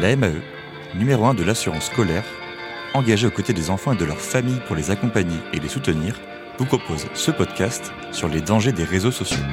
La 0.00 0.16
MAE, 0.16 0.40
numéro 0.94 1.26
1 1.26 1.34
de 1.34 1.44
l'assurance 1.44 1.86
scolaire, 1.86 2.24
engagée 2.94 3.26
aux 3.26 3.30
côtés 3.30 3.52
des 3.52 3.68
enfants 3.68 3.92
et 3.92 3.98
de 3.98 4.06
leurs 4.06 4.20
familles 4.20 4.62
pour 4.66 4.74
les 4.74 4.90
accompagner 4.90 5.36
et 5.52 5.60
les 5.60 5.68
soutenir, 5.68 6.18
vous 6.58 6.64
propose 6.64 7.06
ce 7.12 7.30
podcast 7.30 7.92
sur 8.10 8.28
les 8.28 8.40
dangers 8.40 8.72
des 8.72 8.84
réseaux 8.84 9.10
sociaux. 9.10 9.44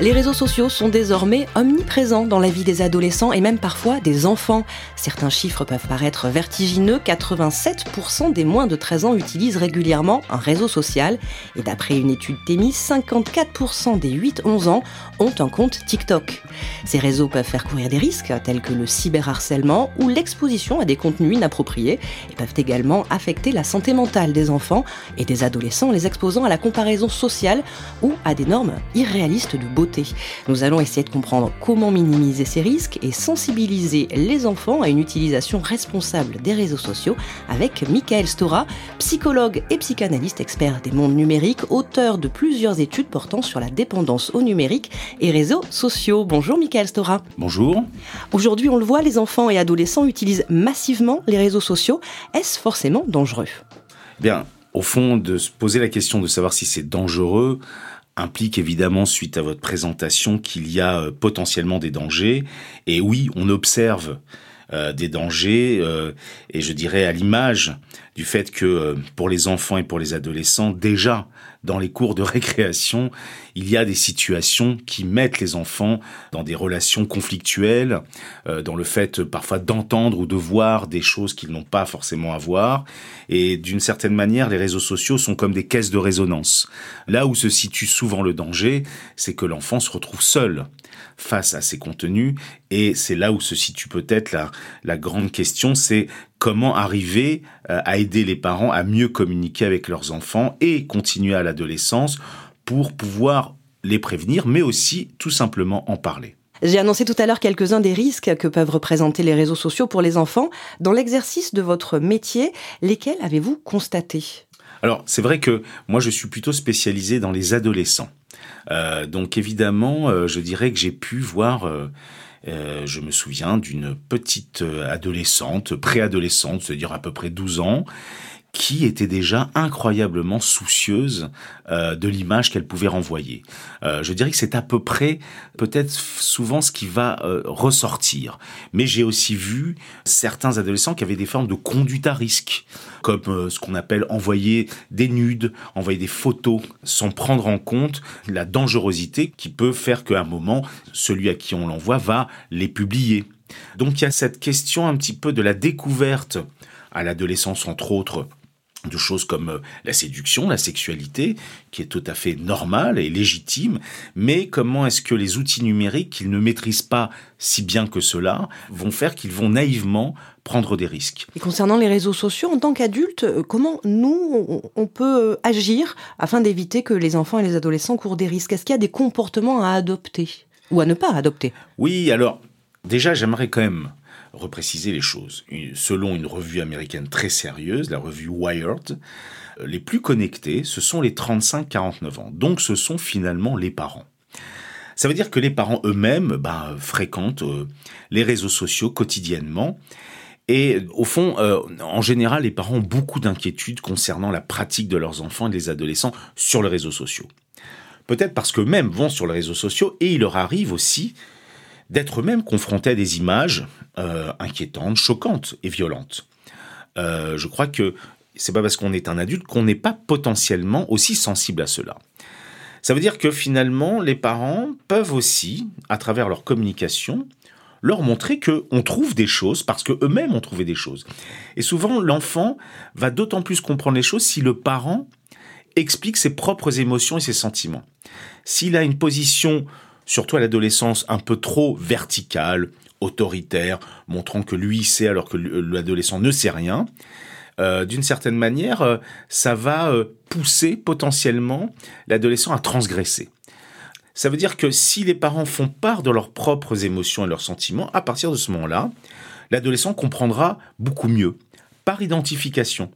Les 0.00 0.12
réseaux 0.12 0.32
sociaux 0.32 0.70
sont 0.70 0.88
désormais 0.88 1.46
omniprésents 1.54 2.24
dans 2.24 2.38
la 2.38 2.48
vie 2.48 2.64
des 2.64 2.80
adolescents 2.80 3.34
et 3.34 3.42
même 3.42 3.58
parfois 3.58 4.00
des 4.00 4.24
enfants. 4.24 4.64
Certains 4.96 5.28
chiffres 5.28 5.66
peuvent 5.66 5.86
paraître 5.86 6.28
vertigineux, 6.28 6.96
87% 7.04 8.32
des 8.32 8.46
moins 8.46 8.66
de 8.66 8.76
13 8.76 9.04
ans 9.04 9.14
utilisent 9.14 9.58
régulièrement 9.58 10.22
un 10.30 10.38
réseau 10.38 10.68
social 10.68 11.18
et 11.54 11.60
d'après 11.60 11.98
une 11.98 12.08
étude 12.08 12.38
TEMI, 12.46 12.70
54% 12.70 13.98
des 13.98 14.12
8-11 14.12 14.68
ans 14.68 14.82
ont 15.18 15.34
un 15.38 15.50
compte 15.50 15.84
TikTok. 15.84 16.42
Ces 16.86 16.98
réseaux 16.98 17.28
peuvent 17.28 17.44
faire 17.44 17.64
courir 17.64 17.90
des 17.90 17.98
risques 17.98 18.32
tels 18.42 18.62
que 18.62 18.72
le 18.72 18.86
cyberharcèlement 18.86 19.90
ou 19.98 20.08
l'exposition 20.08 20.80
à 20.80 20.86
des 20.86 20.96
contenus 20.96 21.36
inappropriés 21.36 22.00
et 22.30 22.34
peuvent 22.36 22.54
également 22.56 23.04
affecter 23.10 23.52
la 23.52 23.64
santé 23.64 23.92
mentale 23.92 24.32
des 24.32 24.48
enfants 24.48 24.86
et 25.18 25.26
des 25.26 25.44
adolescents 25.44 25.90
les 25.90 26.06
exposant 26.06 26.44
à 26.44 26.48
la 26.48 26.56
comparaison 26.56 27.10
sociale 27.10 27.62
ou 28.00 28.14
à 28.24 28.34
des 28.34 28.46
normes 28.46 28.72
irréalistes 28.94 29.56
de 29.56 29.66
beauté 29.66 29.89
nous 30.48 30.62
allons 30.62 30.80
essayer 30.80 31.02
de 31.02 31.10
comprendre 31.10 31.52
comment 31.60 31.90
minimiser 31.90 32.44
ces 32.44 32.60
risques 32.60 32.98
et 33.02 33.12
sensibiliser 33.12 34.08
les 34.14 34.46
enfants 34.46 34.82
à 34.82 34.88
une 34.88 34.98
utilisation 34.98 35.60
responsable 35.60 36.40
des 36.42 36.52
réseaux 36.52 36.76
sociaux 36.76 37.16
avec 37.48 37.88
Michael 37.88 38.26
Stora, 38.26 38.66
psychologue 38.98 39.62
et 39.70 39.78
psychanalyste 39.78 40.40
expert 40.40 40.80
des 40.80 40.92
mondes 40.92 41.14
numériques, 41.14 41.70
auteur 41.70 42.18
de 42.18 42.28
plusieurs 42.28 42.80
études 42.80 43.06
portant 43.06 43.42
sur 43.42 43.60
la 43.60 43.70
dépendance 43.70 44.30
au 44.34 44.42
numérique 44.42 44.90
et 45.20 45.30
réseaux 45.30 45.62
sociaux. 45.70 46.24
Bonjour 46.24 46.58
Michael 46.58 46.88
Stora. 46.88 47.22
Bonjour. 47.38 47.84
Aujourd'hui, 48.32 48.68
on 48.68 48.76
le 48.76 48.84
voit, 48.84 49.02
les 49.02 49.18
enfants 49.18 49.50
et 49.50 49.58
adolescents 49.58 50.06
utilisent 50.06 50.44
massivement 50.48 51.22
les 51.26 51.38
réseaux 51.38 51.60
sociaux. 51.60 52.00
Est-ce 52.34 52.58
forcément 52.58 53.04
dangereux? 53.08 53.46
Bien, 54.20 54.44
au 54.72 54.82
fond, 54.82 55.16
de 55.16 55.38
se 55.38 55.50
poser 55.50 55.80
la 55.80 55.88
question 55.88 56.20
de 56.20 56.26
savoir 56.26 56.52
si 56.52 56.66
c'est 56.66 56.88
dangereux, 56.88 57.58
implique 58.20 58.58
évidemment, 58.58 59.06
suite 59.06 59.36
à 59.36 59.42
votre 59.42 59.60
présentation, 59.60 60.38
qu'il 60.38 60.70
y 60.70 60.80
a 60.80 61.00
euh, 61.00 61.10
potentiellement 61.10 61.78
des 61.78 61.90
dangers. 61.90 62.44
Et 62.86 63.00
oui, 63.00 63.28
on 63.36 63.48
observe 63.48 64.18
euh, 64.72 64.92
des 64.92 65.08
dangers, 65.08 65.78
euh, 65.80 66.12
et 66.52 66.60
je 66.60 66.72
dirais 66.72 67.04
à 67.04 67.12
l'image 67.12 67.76
du 68.14 68.24
fait 68.24 68.50
que 68.50 68.96
pour 69.16 69.28
les 69.28 69.48
enfants 69.48 69.78
et 69.78 69.82
pour 69.82 69.98
les 69.98 70.14
adolescents, 70.14 70.70
déjà 70.70 71.26
dans 71.64 71.78
les 71.78 71.90
cours 71.90 72.14
de 72.14 72.22
récréation, 72.36 73.10
il 73.54 73.68
y 73.68 73.76
a 73.76 73.84
des 73.84 73.94
situations 73.94 74.76
qui 74.86 75.04
mettent 75.04 75.40
les 75.40 75.54
enfants 75.54 76.00
dans 76.32 76.42
des 76.42 76.54
relations 76.54 77.06
conflictuelles, 77.06 78.00
euh, 78.46 78.62
dans 78.62 78.76
le 78.76 78.84
fait 78.84 79.22
parfois 79.22 79.58
d'entendre 79.58 80.18
ou 80.18 80.26
de 80.26 80.36
voir 80.36 80.86
des 80.86 81.02
choses 81.02 81.34
qu'ils 81.34 81.50
n'ont 81.50 81.64
pas 81.64 81.86
forcément 81.86 82.32
à 82.32 82.38
voir. 82.38 82.84
Et 83.28 83.56
d'une 83.56 83.80
certaine 83.80 84.14
manière, 84.14 84.48
les 84.48 84.56
réseaux 84.56 84.80
sociaux 84.80 85.18
sont 85.18 85.34
comme 85.34 85.52
des 85.52 85.66
caisses 85.66 85.90
de 85.90 85.98
résonance. 85.98 86.68
Là 87.06 87.26
où 87.26 87.34
se 87.34 87.48
situe 87.48 87.86
souvent 87.86 88.22
le 88.22 88.34
danger, 88.34 88.82
c'est 89.16 89.34
que 89.34 89.46
l'enfant 89.46 89.80
se 89.80 89.90
retrouve 89.90 90.22
seul 90.22 90.66
face 91.16 91.54
à 91.54 91.60
ces 91.60 91.78
contenus. 91.78 92.34
Et 92.70 92.94
c'est 92.94 93.14
là 93.14 93.32
où 93.32 93.40
se 93.40 93.54
situe 93.54 93.88
peut-être 93.88 94.32
la, 94.32 94.50
la 94.84 94.96
grande 94.96 95.30
question, 95.30 95.74
c'est 95.74 96.06
comment 96.38 96.74
arriver 96.74 97.42
euh, 97.68 97.80
à 97.84 97.98
aider 97.98 98.24
les 98.24 98.36
parents 98.36 98.72
à 98.72 98.82
mieux 98.82 99.08
communiquer 99.08 99.66
avec 99.66 99.88
leurs 99.88 100.12
enfants 100.12 100.56
et 100.60 100.86
continuer 100.86 101.34
à 101.34 101.42
l'adolescence 101.42 102.18
pour 102.70 102.92
pouvoir 102.92 103.56
les 103.82 103.98
prévenir, 103.98 104.46
mais 104.46 104.62
aussi 104.62 105.08
tout 105.18 105.30
simplement 105.30 105.90
en 105.90 105.96
parler. 105.96 106.36
J'ai 106.62 106.78
annoncé 106.78 107.04
tout 107.04 107.16
à 107.18 107.26
l'heure 107.26 107.40
quelques-uns 107.40 107.80
des 107.80 107.92
risques 107.92 108.36
que 108.36 108.46
peuvent 108.46 108.70
représenter 108.70 109.24
les 109.24 109.34
réseaux 109.34 109.56
sociaux 109.56 109.88
pour 109.88 110.02
les 110.02 110.16
enfants. 110.16 110.50
Dans 110.78 110.92
l'exercice 110.92 111.52
de 111.52 111.62
votre 111.62 111.98
métier, 111.98 112.52
lesquels 112.80 113.16
avez-vous 113.22 113.56
constaté? 113.56 114.22
Alors, 114.82 115.02
c'est 115.04 115.20
vrai 115.20 115.40
que 115.40 115.64
moi, 115.88 115.98
je 115.98 116.10
suis 116.10 116.28
plutôt 116.28 116.52
spécialisé 116.52 117.18
dans 117.18 117.32
les 117.32 117.54
adolescents. 117.54 118.10
Euh, 118.70 119.04
donc, 119.04 119.36
évidemment, 119.36 120.08
euh, 120.08 120.28
je 120.28 120.38
dirais 120.38 120.72
que 120.72 120.78
j'ai 120.78 120.92
pu 120.92 121.18
voir... 121.18 121.66
Euh, 121.66 121.88
je 122.86 123.00
me 123.00 123.10
souviens 123.10 123.58
d'une 123.58 123.94
petite 123.94 124.64
adolescente, 124.88 125.74
préadolescente, 125.74 126.62
c'est-à-dire 126.62 126.90
à 126.90 126.98
peu 126.98 127.12
près 127.12 127.28
12 127.28 127.60
ans, 127.60 127.84
qui 128.52 128.84
était 128.84 129.06
déjà 129.06 129.50
incroyablement 129.54 130.40
soucieuse 130.40 131.30
euh, 131.70 131.94
de 131.94 132.08
l'image 132.08 132.50
qu'elle 132.50 132.66
pouvait 132.66 132.88
renvoyer. 132.88 133.42
Euh, 133.82 134.02
je 134.02 134.12
dirais 134.12 134.30
que 134.30 134.36
c'est 134.36 134.54
à 134.54 134.62
peu 134.62 134.82
près 134.82 135.20
peut-être 135.56 135.90
souvent 135.90 136.60
ce 136.60 136.72
qui 136.72 136.86
va 136.86 137.18
euh, 137.24 137.42
ressortir. 137.44 138.38
Mais 138.72 138.86
j'ai 138.86 139.04
aussi 139.04 139.34
vu 139.34 139.76
certains 140.04 140.58
adolescents 140.58 140.94
qui 140.94 141.04
avaient 141.04 141.16
des 141.16 141.26
formes 141.26 141.46
de 141.46 141.54
conduite 141.54 142.06
à 142.06 142.14
risque, 142.14 142.64
comme 143.02 143.48
ce 143.48 143.58
qu'on 143.58 143.74
appelle 143.74 144.04
envoyer 144.10 144.68
des 144.90 145.08
nudes, 145.08 145.52
envoyer 145.74 145.98
des 145.98 146.06
photos, 146.06 146.60
sans 146.82 147.10
prendre 147.10 147.46
en 147.46 147.58
compte 147.58 148.02
la 148.26 148.44
dangerosité 148.44 149.32
qui 149.36 149.48
peut 149.48 149.72
faire 149.72 150.04
qu'à 150.04 150.20
un 150.20 150.24
moment, 150.24 150.66
celui 150.92 151.28
à 151.28 151.34
qui 151.34 151.54
on 151.54 151.66
l'envoie 151.66 151.98
va 151.98 152.28
les 152.50 152.68
publier. 152.68 153.24
Donc 153.76 154.00
il 154.00 154.04
y 154.04 154.06
a 154.06 154.10
cette 154.10 154.40
question 154.40 154.86
un 154.86 154.96
petit 154.96 155.14
peu 155.14 155.32
de 155.32 155.42
la 155.42 155.54
découverte 155.54 156.38
à 156.92 157.02
l'adolescence, 157.02 157.66
entre 157.66 157.92
autres, 157.92 158.28
de 158.88 158.96
choses 158.96 159.24
comme 159.24 159.48
euh, 159.50 159.58
la 159.84 159.92
séduction, 159.92 160.48
la 160.48 160.56
sexualité, 160.56 161.36
qui 161.70 161.82
est 161.82 161.86
tout 161.86 162.04
à 162.06 162.14
fait 162.14 162.34
normale 162.34 162.98
et 162.98 163.10
légitime, 163.10 163.78
mais 164.14 164.48
comment 164.48 164.86
est-ce 164.86 165.02
que 165.02 165.14
les 165.14 165.36
outils 165.36 165.62
numériques 165.62 166.10
qu'ils 166.10 166.30
ne 166.30 166.38
maîtrisent 166.38 166.82
pas 166.82 167.10
si 167.38 167.62
bien 167.62 167.86
que 167.86 168.00
cela 168.00 168.48
vont 168.70 168.90
faire 168.90 169.14
qu'ils 169.14 169.32
vont 169.32 169.50
naïvement 169.50 170.14
prendre 170.44 170.76
des 170.76 170.86
risques? 170.86 171.26
Et 171.36 171.40
concernant 171.40 171.76
les 171.76 171.88
réseaux 171.88 172.12
sociaux, 172.12 172.50
en 172.50 172.58
tant 172.58 172.72
qu'adultes, 172.72 173.24
euh, 173.24 173.42
comment 173.42 173.80
nous, 173.84 174.62
on 174.76 174.86
peut 174.86 175.32
euh, 175.32 175.36
agir 175.42 175.96
afin 176.18 176.40
d'éviter 176.40 176.82
que 176.82 176.94
les 176.94 177.16
enfants 177.16 177.38
et 177.38 177.42
les 177.42 177.56
adolescents 177.56 177.96
courent 177.96 178.16
des 178.16 178.28
risques? 178.28 178.52
Est-ce 178.52 178.64
qu'il 178.64 178.74
y 178.74 178.74
a 178.74 178.78
des 178.78 178.90
comportements 178.90 179.62
à 179.62 179.72
adopter? 179.72 180.46
Ou 180.70 180.80
à 180.80 180.86
ne 180.86 180.94
pas 180.94 181.12
adopter? 181.12 181.52
Oui, 181.78 182.10
alors 182.10 182.40
déjà 182.84 183.12
j'aimerais 183.12 183.48
quand 183.48 183.60
même 183.60 183.90
repréciser 184.32 184.92
les 184.92 185.00
choses. 185.00 185.44
Selon 185.74 186.14
une 186.14 186.26
revue 186.26 186.60
américaine 186.60 187.08
très 187.08 187.28
sérieuse, 187.28 187.90
la 187.90 187.98
revue 187.98 188.28
Wired, 188.28 188.98
euh, 189.60 189.66
les 189.66 189.80
plus 189.80 190.00
connectés, 190.00 190.64
ce 190.64 190.80
sont 190.80 191.00
les 191.00 191.10
35-49 191.10 192.18
ans. 192.18 192.30
Donc 192.32 192.60
ce 192.60 192.74
sont 192.74 192.98
finalement 192.98 193.56
les 193.56 193.70
parents. 193.70 194.06
Ça 194.96 195.08
veut 195.08 195.14
dire 195.14 195.30
que 195.30 195.40
les 195.40 195.50
parents 195.50 195.80
eux-mêmes 195.84 196.36
ben, 196.36 196.76
fréquentent 196.78 197.42
euh, 197.42 197.66
les 198.10 198.22
réseaux 198.22 198.48
sociaux 198.48 198.90
quotidiennement. 198.90 199.78
Et 200.48 200.80
au 200.94 201.04
fond, 201.04 201.38
euh, 201.38 201.60
en 201.80 202.02
général, 202.02 202.42
les 202.42 202.50
parents 202.50 202.76
ont 202.76 202.80
beaucoup 202.80 203.20
d'inquiétudes 203.20 203.80
concernant 203.80 204.30
la 204.30 204.40
pratique 204.40 204.88
de 204.88 204.96
leurs 204.96 205.22
enfants 205.22 205.46
et 205.46 205.50
des 205.50 205.68
adolescents 205.68 206.12
sur 206.34 206.62
les 206.62 206.68
réseaux 206.68 206.90
sociaux. 206.90 207.28
Peut-être 208.06 208.34
parce 208.34 208.50
qu'eux-mêmes 208.50 208.88
vont 208.88 209.08
sur 209.08 209.26
les 209.26 209.34
réseaux 209.34 209.54
sociaux 209.54 209.96
et 210.00 210.14
il 210.14 210.20
leur 210.20 210.36
arrive 210.36 210.72
aussi 210.72 211.14
d'être 211.90 212.20
eux-mêmes 212.20 212.44
confrontés 212.44 212.90
à 212.90 212.94
des 212.94 213.18
images 213.18 213.66
euh, 213.98 214.32
inquiétantes, 214.38 214.96
choquantes 214.96 215.56
et 215.62 215.68
violentes. 215.68 216.26
Euh, 216.98 217.36
je 217.36 217.46
crois 217.46 217.66
que 217.66 217.94
c'est 218.36 218.52
pas 218.52 218.62
parce 218.62 218.76
qu'on 218.76 218.92
est 218.92 219.08
un 219.08 219.18
adulte 219.18 219.44
qu'on 219.44 219.64
n'est 219.64 219.74
pas 219.74 219.92
potentiellement 220.06 220.90
aussi 220.90 221.14
sensible 221.14 221.62
à 221.62 221.66
cela. 221.66 221.98
Ça 222.82 222.94
veut 222.94 223.00
dire 223.00 223.18
que 223.18 223.30
finalement, 223.30 224.00
les 224.00 224.14
parents 224.14 224.70
peuvent 224.88 225.12
aussi, 225.12 225.68
à 225.88 225.98
travers 225.98 226.28
leur 226.28 226.44
communication, 226.44 227.28
leur 227.82 228.02
montrer 228.02 228.38
que 228.38 228.64
on 228.70 228.82
trouve 228.82 229.14
des 229.14 229.26
choses 229.26 229.62
parce 229.62 229.82
que 229.82 229.98
eux-mêmes 230.02 230.34
ont 230.34 230.40
trouvé 230.40 230.64
des 230.64 230.74
choses. 230.74 231.06
Et 231.56 231.62
souvent, 231.62 232.00
l'enfant 232.00 232.56
va 232.94 233.10
d'autant 233.10 233.42
plus 233.42 233.60
comprendre 233.60 233.96
les 233.96 234.02
choses 234.02 234.24
si 234.24 234.40
le 234.40 234.58
parent 234.58 235.06
explique 235.76 236.16
ses 236.16 236.34
propres 236.34 236.80
émotions 236.80 237.18
et 237.18 237.22
ses 237.22 237.32
sentiments. 237.32 237.84
S'il 238.44 238.76
a 238.76 238.82
une 238.82 238.98
position 238.98 239.66
surtout 240.10 240.36
à 240.36 240.40
l'adolescence, 240.40 241.04
un 241.06 241.20
peu 241.20 241.36
trop 241.36 241.76
verticale, 241.76 242.70
autoritaire, 243.00 243.78
montrant 244.08 244.42
que 244.42 244.56
lui 244.56 244.82
sait 244.82 245.06
alors 245.06 245.28
que 245.28 245.36
l'adolescent 245.36 246.18
ne 246.18 246.32
sait 246.32 246.50
rien. 246.50 246.86
Euh, 247.60 247.84
d'une 247.84 248.02
certaine 248.02 248.34
manière, 248.34 248.82
euh, 248.82 248.96
ça 249.28 249.54
va 249.54 249.92
euh, 249.92 250.16
pousser 250.28 250.76
potentiellement 250.76 251.72
l'adolescent 252.08 252.52
à 252.52 252.58
transgresser. 252.58 253.28
Ça 254.12 254.30
veut 254.30 254.36
dire 254.36 254.56
que 254.56 254.72
si 254.72 255.04
les 255.04 255.14
parents 255.14 255.44
font 255.44 255.68
part 255.68 256.02
de 256.02 256.10
leurs 256.10 256.32
propres 256.32 256.84
émotions 256.84 257.24
et 257.24 257.28
leurs 257.28 257.40
sentiments, 257.40 257.88
à 257.92 258.02
partir 258.02 258.32
de 258.32 258.36
ce 258.36 258.50
moment-là, 258.50 258.90
l'adolescent 259.52 259.94
comprendra 259.94 260.58
beaucoup 260.80 261.06
mieux, 261.06 261.36
par 261.84 262.02
identification. 262.02 262.90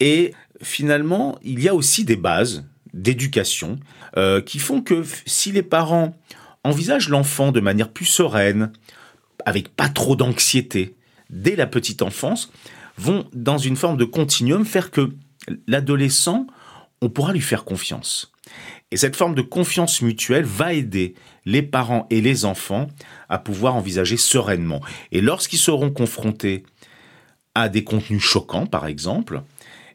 Et 0.00 0.34
finalement, 0.60 1.38
il 1.42 1.62
y 1.62 1.68
a 1.68 1.74
aussi 1.74 2.04
des 2.04 2.16
bases 2.16 2.66
d'éducation 2.94 3.78
euh, 4.16 4.40
qui 4.40 4.58
font 4.58 4.82
que 4.82 5.04
si 5.26 5.52
les 5.52 5.62
parents 5.62 6.16
envisagent 6.64 7.08
l'enfant 7.08 7.52
de 7.52 7.60
manière 7.60 7.90
plus 7.90 8.04
sereine, 8.04 8.72
avec 9.44 9.68
pas 9.68 9.88
trop 9.88 10.16
d'anxiété, 10.16 10.96
dès 11.30 11.56
la 11.56 11.66
petite 11.66 12.02
enfance, 12.02 12.50
vont 12.96 13.28
dans 13.32 13.58
une 13.58 13.76
forme 13.76 13.96
de 13.96 14.04
continuum 14.04 14.64
faire 14.64 14.90
que 14.90 15.10
l'adolescent, 15.66 16.46
on 17.00 17.08
pourra 17.08 17.32
lui 17.32 17.40
faire 17.40 17.64
confiance. 17.64 18.32
Et 18.90 18.96
cette 18.96 19.16
forme 19.16 19.34
de 19.34 19.42
confiance 19.42 20.02
mutuelle 20.02 20.44
va 20.44 20.72
aider 20.72 21.14
les 21.44 21.62
parents 21.62 22.06
et 22.10 22.20
les 22.20 22.44
enfants 22.44 22.88
à 23.28 23.38
pouvoir 23.38 23.76
envisager 23.76 24.16
sereinement. 24.16 24.80
Et 25.12 25.20
lorsqu'ils 25.20 25.58
seront 25.58 25.90
confrontés 25.90 26.64
à 27.54 27.68
des 27.68 27.84
contenus 27.84 28.22
choquants, 28.22 28.66
par 28.66 28.86
exemple, 28.86 29.42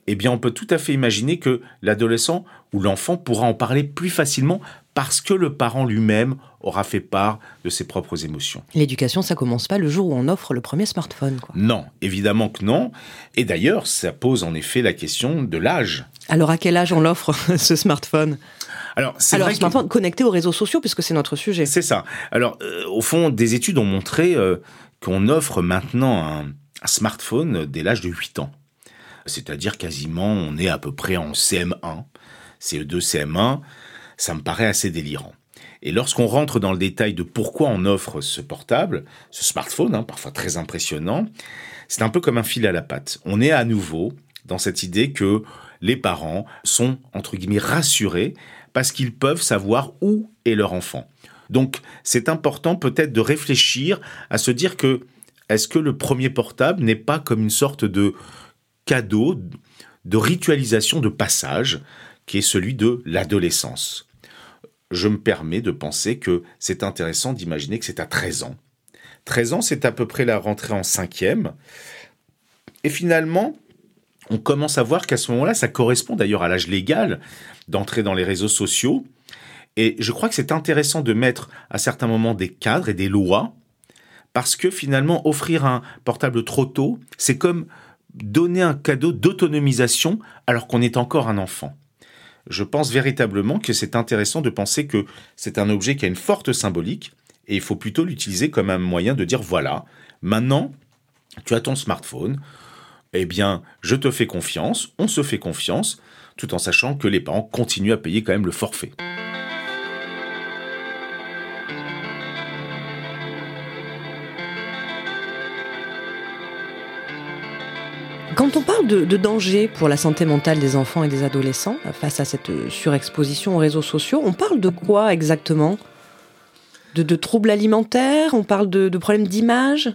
eh 0.08 0.16
bien, 0.16 0.32
on 0.32 0.38
peut 0.38 0.52
tout 0.52 0.68
à 0.70 0.78
fait 0.78 0.94
imaginer 0.94 1.40
que 1.40 1.62
l'adolescent 1.82 2.44
ou 2.74 2.82
l'enfant 2.82 3.18
pourra 3.18 3.48
en 3.48 3.54
parler 3.54 3.84
plus 3.84 4.10
facilement 4.10 4.60
parce 4.94 5.22
que 5.22 5.34
le 5.34 5.54
parent 5.54 5.86
lui-même 5.86 6.36
aura 6.62 6.84
fait 6.84 7.00
part 7.00 7.40
de 7.64 7.70
ses 7.70 7.86
propres 7.86 8.26
émotions. 8.26 8.64
L'éducation, 8.76 9.22
ça 9.22 9.36
commence 9.36 9.68
pas 9.68 9.78
le 9.78 9.90
jour 9.90 10.08
où 10.08 10.14
on 10.14 10.28
offre 10.28 10.54
le 10.54 10.62
premier 10.62 10.86
smartphone. 10.86 11.40
Quoi. 11.42 11.54
Non, 11.58 11.86
évidemment 12.02 12.50
que 12.50 12.64
non. 12.64 12.92
Et 13.36 13.44
d'ailleurs, 13.44 13.88
ça 13.88 14.12
pose 14.12 14.44
en 14.44 14.54
effet 14.54 14.82
la 14.82 14.94
question 14.94 15.44
de 15.44 15.58
l'âge. 15.58 16.06
Alors, 16.30 16.50
à 16.50 16.58
quel 16.58 16.78
âge 16.78 16.94
on 16.94 17.00
l'offre, 17.00 17.34
ce 17.58 17.76
smartphone? 17.76 18.38
Alors, 18.96 19.16
c'est 19.18 19.36
Alors, 19.36 19.48
vrai 19.48 19.56
smartphone 19.56 19.88
connecté 19.88 20.24
aux 20.24 20.30
réseaux 20.30 20.52
sociaux, 20.52 20.80
puisque 20.80 21.02
c'est 21.02 21.14
notre 21.14 21.36
sujet. 21.36 21.66
C'est 21.66 21.82
ça. 21.82 22.04
Alors, 22.32 22.58
euh, 22.62 22.86
au 22.88 23.02
fond, 23.02 23.30
des 23.30 23.56
études 23.56 23.78
ont 23.78 23.86
montré 23.86 24.36
euh, 24.36 24.58
qu'on 25.02 25.28
offre 25.28 25.62
maintenant 25.62 26.24
un, 26.24 26.46
un 26.82 26.88
smartphone 26.88 27.66
dès 27.66 27.82
l'âge 27.82 28.02
de 28.02 28.10
8 28.10 28.40
ans. 28.40 28.52
C'est-à-dire 29.26 29.78
quasiment, 29.78 30.32
on 30.32 30.58
est 30.58 30.70
à 30.70 30.78
peu 30.78 30.94
près 30.94 31.18
en 31.18 31.32
CM1, 31.32 32.06
CE2, 32.62 33.00
CM1. 33.00 33.62
Ça 34.18 34.34
me 34.34 34.42
paraît 34.42 34.68
assez 34.68 34.92
délirant. 34.92 35.34
Et 35.82 35.92
lorsqu'on 35.92 36.28
rentre 36.28 36.60
dans 36.60 36.72
le 36.72 36.78
détail 36.78 37.14
de 37.14 37.24
pourquoi 37.24 37.70
on 37.70 37.86
offre 37.86 38.22
ce 38.22 38.40
portable, 38.40 39.04
ce 39.32 39.44
smartphone, 39.44 39.96
hein, 39.96 40.04
parfois 40.04 40.32
très 40.32 40.56
impressionnant, 40.56 41.26
c'est 41.90 42.04
un 42.04 42.10
peu 42.10 42.22
comme 42.22 42.38
un 42.38 42.44
fil 42.44 42.66
à 42.66 42.72
la 42.72 42.82
patte. 42.82 43.20
On 43.26 43.42
est 43.42 43.52
à 43.52 43.66
nouveau 43.66 44.14
dans 44.46 44.58
cette 44.58 44.84
idée 44.84 45.12
que 45.12 45.44
les 45.82 45.98
parents 45.98 46.46
sont, 46.64 46.98
entre 47.14 47.36
guillemets, 47.36 47.60
rassurés 47.60 48.34
parce 48.72 48.92
qu'ils 48.92 49.14
peuvent 49.14 49.42
savoir 49.42 49.92
où 50.02 50.32
est 50.46 50.56
leur 50.56 50.74
enfant. 50.74 51.08
Donc, 51.50 51.82
c'est 52.04 52.30
important 52.30 52.76
peut-être 52.76 53.12
de 53.12 53.20
réfléchir 53.20 54.00
à 54.30 54.38
se 54.38 54.52
dire 54.52 54.78
que 54.78 55.02
est-ce 55.50 55.68
que 55.68 55.80
le 55.80 55.98
premier 55.98 56.30
portable 56.30 56.84
n'est 56.84 56.96
pas 56.96 57.20
comme 57.20 57.42
une 57.42 57.50
sorte 57.50 57.84
de 57.84 58.16
cadeau, 58.86 59.40
de 60.06 60.18
ritualisation 60.18 61.00
de 61.00 61.10
passage, 61.10 61.82
qui 62.26 62.40
est 62.40 62.42
celui 62.42 62.74
de 62.74 63.02
l'adolescence 63.06 64.08
Je 64.92 65.08
me 65.08 65.20
permets 65.20 65.62
de 65.62 65.72
penser 65.72 66.20
que 66.20 66.44
c'est 66.60 66.84
intéressant 66.84 67.34
d'imaginer 67.34 67.80
que 67.80 67.86
c'est 67.86 68.00
à 68.00 68.06
13 68.06 68.44
ans. 68.44 68.56
13 69.26 69.54
ans, 69.54 69.62
c'est 69.62 69.86
à 69.86 69.92
peu 69.92 70.08
près 70.08 70.26
la 70.26 70.38
rentrée 70.38 70.74
en 70.74 70.84
cinquième. 70.84 71.54
Et 72.84 72.90
finalement, 72.90 73.58
on 74.30 74.38
commence 74.38 74.78
à 74.78 74.84
voir 74.84 75.08
qu'à 75.08 75.18
ce 75.18 75.32
moment-là, 75.32 75.54
ça 75.54 75.68
correspond 75.68 76.16
d'ailleurs 76.16 76.44
à 76.44 76.48
l'âge 76.48 76.68
légal 76.68 77.20
d'entrer 77.68 78.04
dans 78.04 78.14
les 78.14 78.24
réseaux 78.24 78.48
sociaux. 78.48 79.06
Et 79.76 79.96
je 80.00 80.12
crois 80.12 80.30
que 80.30 80.36
c'est 80.36 80.52
intéressant 80.52 81.02
de 81.02 81.14
mettre 81.14 81.50
à 81.70 81.78
certains 81.78 82.08
moments 82.08 82.36
des 82.36 82.50
cadres 82.50 82.90
et 82.90 82.94
des 82.94 83.10
lois, 83.10 83.56
parce 84.34 84.56
que 84.56 84.70
finalement, 84.70 85.28
offrir 85.28 85.66
un 85.66 85.82
portable 86.04 86.44
trop 86.44 86.66
tôt, 86.66 87.00
c'est 87.18 87.38
comme 87.38 87.68
donner 88.14 88.62
un 88.62 88.74
cadeau 88.74 89.12
d'autonomisation 89.12 90.20
alors 90.48 90.68
qu'on 90.68 90.82
est 90.82 90.98
encore 90.98 91.28
un 91.28 91.38
enfant. 91.38 91.76
Je 92.50 92.64
pense 92.64 92.92
véritablement 92.92 93.60
que 93.60 93.74
c'est 93.74 93.96
intéressant 93.96 94.42
de 94.42 94.50
penser 94.50 94.86
que 94.86 95.06
c'est 95.36 95.58
un 95.58 95.70
objet 95.70 95.96
qui 95.96 96.06
a 96.06 96.10
une 96.10 96.16
forte 96.16 96.52
symbolique 96.52 97.14
et 97.48 97.56
il 97.56 97.62
faut 97.62 97.76
plutôt 97.76 98.06
l'utiliser 98.06 98.50
comme 98.50 98.70
un 98.70 98.78
moyen 98.78 99.14
de 99.14 99.24
dire 99.24 99.42
voilà, 99.42 99.86
maintenant, 100.22 100.72
tu 101.46 101.54
as 101.54 101.62
ton 101.62 101.76
smartphone, 101.76 102.40
eh 103.14 103.26
bien, 103.26 103.62
je 103.82 103.96
te 103.96 104.12
fais 104.12 104.28
confiance, 104.28 104.90
on 104.98 105.08
se 105.08 105.24
fait 105.24 105.40
confiance, 105.40 106.02
tout 106.36 106.54
en 106.54 106.58
sachant 106.58 106.96
que 106.96 107.08
les 107.08 107.20
parents 107.20 107.44
continuent 107.44 107.94
à 107.94 107.98
payer 107.98 108.24
quand 108.24 108.34
même 108.34 108.46
le 108.46 108.52
forfait. 108.52 108.92
Quand 118.36 118.56
on 118.56 118.62
parle 118.62 118.88
de, 118.88 119.18
danger 119.18 119.68
pour 119.68 119.88
la 119.88 119.98
santé 119.98 120.26
mentale 120.26 120.60
des 120.60 120.76
enfants 120.76 121.04
et 121.04 121.08
des 121.08 121.24
adolescents 121.24 121.78
face 121.94 122.20
à 122.20 122.26
cette 122.26 122.70
surexposition 122.70 123.56
aux 123.56 123.60
réseaux 123.60 123.82
sociaux, 123.82 124.22
on 124.24 124.34
parle 124.34 124.60
de 124.60 124.70
quoi 124.70 125.14
exactement? 125.14 125.78
De, 126.96 127.16
troubles 127.16 127.50
alimentaires? 127.50 128.34
On 128.34 128.44
parle 128.44 128.70
de, 128.70 128.98
problèmes 128.98 129.28
d'image? 129.28 129.94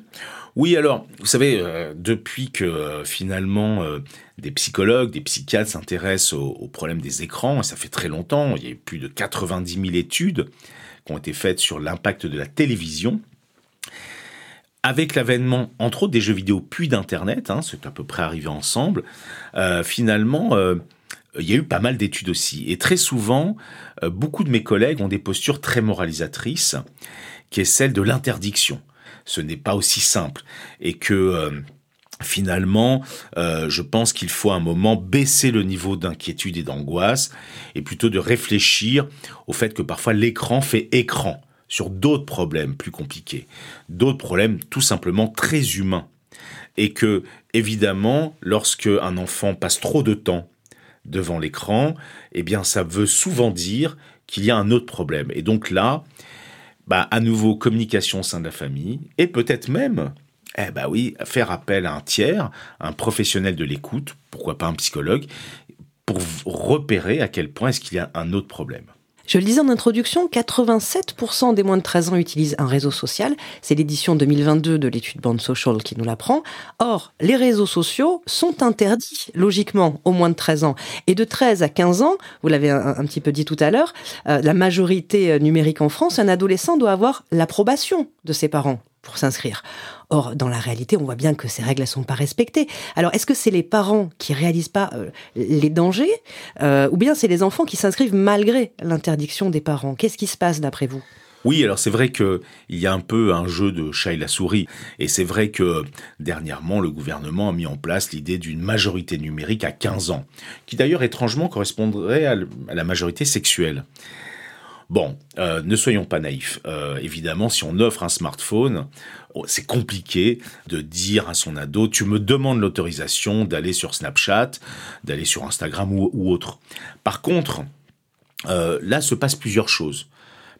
Oui, 0.56 0.76
alors, 0.76 1.06
vous 1.20 1.26
savez, 1.26 1.60
euh, 1.60 1.94
depuis 1.96 2.50
que 2.50 2.64
euh, 2.64 3.04
finalement 3.04 3.82
euh, 3.82 4.00
des 4.38 4.50
psychologues, 4.50 5.10
des 5.10 5.20
psychiatres 5.20 5.70
s'intéressent 5.70 6.32
aux 6.32 6.48
au 6.48 6.66
problèmes 6.66 7.00
des 7.00 7.22
écrans, 7.22 7.60
et 7.60 7.62
ça 7.62 7.76
fait 7.76 7.88
très 7.88 8.08
longtemps, 8.08 8.56
il 8.56 8.64
y 8.64 8.66
a 8.66 8.70
eu 8.70 8.76
plus 8.76 8.98
de 8.98 9.06
90 9.06 9.74
000 9.74 9.84
études 9.94 10.48
qui 11.04 11.12
ont 11.12 11.18
été 11.18 11.32
faites 11.32 11.60
sur 11.60 11.78
l'impact 11.78 12.26
de 12.26 12.36
la 12.36 12.46
télévision, 12.46 13.20
avec 14.88 15.14
l'avènement, 15.14 15.70
entre 15.78 16.04
autres, 16.04 16.12
des 16.12 16.22
jeux 16.22 16.32
vidéo 16.32 16.62
puis 16.62 16.88
d'Internet, 16.88 17.50
hein, 17.50 17.60
c'est 17.60 17.84
à 17.84 17.90
peu 17.90 18.04
près 18.04 18.22
arrivé 18.22 18.46
ensemble, 18.46 19.04
euh, 19.54 19.82
finalement, 19.84 20.56
euh, 20.56 20.76
il 21.38 21.44
y 21.44 21.52
a 21.52 21.56
eu 21.56 21.62
pas 21.62 21.78
mal 21.78 21.98
d'études 21.98 22.30
aussi. 22.30 22.64
Et 22.72 22.78
très 22.78 22.96
souvent, 22.96 23.58
euh, 24.02 24.08
beaucoup 24.08 24.44
de 24.44 24.50
mes 24.50 24.62
collègues 24.62 25.02
ont 25.02 25.08
des 25.08 25.18
postures 25.18 25.60
très 25.60 25.82
moralisatrices, 25.82 26.74
qui 27.50 27.60
est 27.60 27.66
celle 27.66 27.92
de 27.92 28.00
l'interdiction. 28.00 28.80
Ce 29.26 29.42
n'est 29.42 29.58
pas 29.58 29.74
aussi 29.74 30.00
simple. 30.00 30.40
Et 30.80 30.94
que 30.94 31.62
finalement, 32.22 33.02
je 33.36 33.82
pense 33.82 34.14
qu'il 34.14 34.30
faut 34.30 34.50
à 34.50 34.54
un 34.54 34.60
moment 34.60 34.96
baisser 34.96 35.50
le 35.50 35.62
niveau 35.62 35.96
d'inquiétude 35.96 36.56
et 36.56 36.62
d'angoisse 36.62 37.30
et 37.74 37.82
plutôt 37.82 38.08
de 38.08 38.18
réfléchir 38.18 39.06
au 39.46 39.52
fait 39.52 39.74
que 39.74 39.82
parfois 39.82 40.14
l'écran 40.14 40.62
fait 40.62 40.88
écran 40.92 41.42
sur 41.68 41.90
d'autres 41.90 42.24
problèmes 42.24 42.74
plus 42.74 42.90
compliqués, 42.90 43.46
d'autres 43.88 44.18
problèmes 44.18 44.58
tout 44.58 44.80
simplement 44.80 45.28
très 45.28 45.76
humains. 45.76 46.08
Et 46.76 46.92
que, 46.92 47.24
évidemment, 47.54 48.36
lorsque 48.40 48.86
un 48.86 49.16
enfant 49.16 49.54
passe 49.54 49.80
trop 49.80 50.02
de 50.02 50.14
temps 50.14 50.48
devant 51.04 51.38
l'écran, 51.38 51.94
eh 52.32 52.42
bien, 52.42 52.64
ça 52.64 52.82
veut 52.82 53.06
souvent 53.06 53.50
dire 53.50 53.96
qu'il 54.26 54.44
y 54.44 54.50
a 54.50 54.56
un 54.56 54.70
autre 54.70 54.86
problème. 54.86 55.28
Et 55.34 55.42
donc 55.42 55.70
là, 55.70 56.04
bah, 56.86 57.08
à 57.10 57.20
nouveau, 57.20 57.56
communication 57.56 58.20
au 58.20 58.22
sein 58.22 58.40
de 58.40 58.46
la 58.46 58.50
famille, 58.50 59.00
et 59.18 59.26
peut-être 59.26 59.68
même, 59.68 60.12
eh 60.56 60.70
ben 60.70 60.88
oui, 60.88 61.14
faire 61.24 61.50
appel 61.50 61.86
à 61.86 61.94
un 61.94 62.00
tiers, 62.00 62.50
un 62.80 62.92
professionnel 62.92 63.56
de 63.56 63.64
l'écoute, 63.64 64.16
pourquoi 64.30 64.56
pas 64.56 64.66
un 64.66 64.74
psychologue, 64.74 65.26
pour 66.06 66.18
repérer 66.46 67.20
à 67.20 67.28
quel 67.28 67.50
point 67.50 67.68
est-ce 67.68 67.80
qu'il 67.80 67.96
y 67.96 68.00
a 68.00 68.10
un 68.14 68.32
autre 68.32 68.48
problème. 68.48 68.86
Je 69.28 69.36
le 69.36 69.44
disais 69.44 69.60
en 69.60 69.68
introduction, 69.68 70.26
87% 70.26 71.52
des 71.52 71.62
moins 71.62 71.76
de 71.76 71.82
13 71.82 72.08
ans 72.08 72.16
utilisent 72.16 72.54
un 72.56 72.66
réseau 72.66 72.90
social. 72.90 73.36
C'est 73.60 73.74
l'édition 73.74 74.16
2022 74.16 74.78
de 74.78 74.88
l'étude 74.88 75.20
Band 75.20 75.36
Social 75.36 75.82
qui 75.82 75.98
nous 75.98 76.04
l'apprend. 76.04 76.42
Or, 76.78 77.12
les 77.20 77.36
réseaux 77.36 77.66
sociaux 77.66 78.22
sont 78.24 78.62
interdits, 78.62 79.26
logiquement, 79.34 80.00
aux 80.06 80.12
moins 80.12 80.30
de 80.30 80.34
13 80.34 80.64
ans. 80.64 80.76
Et 81.08 81.14
de 81.14 81.24
13 81.24 81.62
à 81.62 81.68
15 81.68 82.00
ans, 82.00 82.14
vous 82.42 82.48
l'avez 82.48 82.70
un, 82.70 83.04
petit 83.04 83.20
peu 83.20 83.30
dit 83.30 83.44
tout 83.44 83.56
à 83.60 83.70
l'heure, 83.70 83.92
euh, 84.28 84.40
la 84.40 84.54
majorité 84.54 85.38
numérique 85.40 85.82
en 85.82 85.90
France, 85.90 86.18
un 86.18 86.28
adolescent 86.28 86.78
doit 86.78 86.92
avoir 86.92 87.24
l'approbation 87.30 88.08
de 88.24 88.32
ses 88.32 88.48
parents 88.48 88.80
pour 89.08 89.16
s'inscrire. 89.16 89.62
Or, 90.10 90.36
dans 90.36 90.48
la 90.48 90.58
réalité, 90.58 90.98
on 90.98 91.04
voit 91.04 91.14
bien 91.14 91.34
que 91.34 91.48
ces 91.48 91.62
règles 91.62 91.80
ne 91.80 91.86
sont 91.86 92.02
pas 92.02 92.14
respectées. 92.14 92.68
Alors, 92.94 93.14
est-ce 93.14 93.24
que 93.24 93.32
c'est 93.32 93.50
les 93.50 93.62
parents 93.62 94.10
qui 94.18 94.34
réalisent 94.34 94.68
pas 94.68 94.90
euh, 94.92 95.08
les 95.34 95.70
dangers, 95.70 96.12
euh, 96.60 96.90
ou 96.92 96.98
bien 96.98 97.14
c'est 97.14 97.26
les 97.26 97.42
enfants 97.42 97.64
qui 97.64 97.76
s'inscrivent 97.76 98.14
malgré 98.14 98.72
l'interdiction 98.82 99.48
des 99.48 99.62
parents? 99.62 99.94
Qu'est-ce 99.94 100.18
qui 100.18 100.26
se 100.26 100.36
passe 100.36 100.60
d'après 100.60 100.86
vous? 100.86 101.02
Oui, 101.46 101.64
alors 101.64 101.78
c'est 101.78 101.88
vrai 101.88 102.10
qu'il 102.10 102.40
y 102.68 102.86
a 102.86 102.92
un 102.92 103.00
peu 103.00 103.32
un 103.32 103.46
jeu 103.46 103.72
de 103.72 103.92
chat 103.92 104.12
et 104.12 104.16
la 104.18 104.28
souris. 104.28 104.66
Et 104.98 105.08
c'est 105.08 105.24
vrai 105.24 105.50
que 105.50 105.84
dernièrement, 106.20 106.80
le 106.80 106.90
gouvernement 106.90 107.48
a 107.48 107.52
mis 107.52 107.64
en 107.64 107.76
place 107.76 108.12
l'idée 108.12 108.36
d'une 108.36 108.60
majorité 108.60 109.16
numérique 109.16 109.64
à 109.64 109.72
15 109.72 110.10
ans, 110.10 110.26
qui 110.66 110.76
d'ailleurs 110.76 111.02
étrangement 111.02 111.48
correspondrait 111.48 112.26
à 112.26 112.34
la 112.74 112.84
majorité 112.84 113.24
sexuelle. 113.24 113.84
Bon, 114.90 115.18
euh, 115.38 115.62
ne 115.62 115.76
soyons 115.76 116.06
pas 116.06 116.18
naïfs. 116.18 116.60
Euh, 116.66 116.96
évidemment, 116.96 117.50
si 117.50 117.62
on 117.64 117.78
offre 117.78 118.04
un 118.04 118.08
smartphone, 118.08 118.86
oh, 119.34 119.44
c'est 119.46 119.66
compliqué 119.66 120.38
de 120.66 120.80
dire 120.80 121.28
à 121.28 121.34
son 121.34 121.58
ado, 121.58 121.88
tu 121.88 122.04
me 122.04 122.18
demandes 122.18 122.60
l'autorisation 122.60 123.44
d'aller 123.44 123.74
sur 123.74 123.94
Snapchat, 123.94 124.52
d'aller 125.04 125.26
sur 125.26 125.44
Instagram 125.44 125.92
ou, 125.92 126.32
autre. 126.32 126.58
Par 127.04 127.20
contre, 127.20 127.64
euh, 128.46 128.78
là 128.82 129.02
se 129.02 129.14
passent 129.14 129.36
plusieurs 129.36 129.68
choses. 129.68 130.08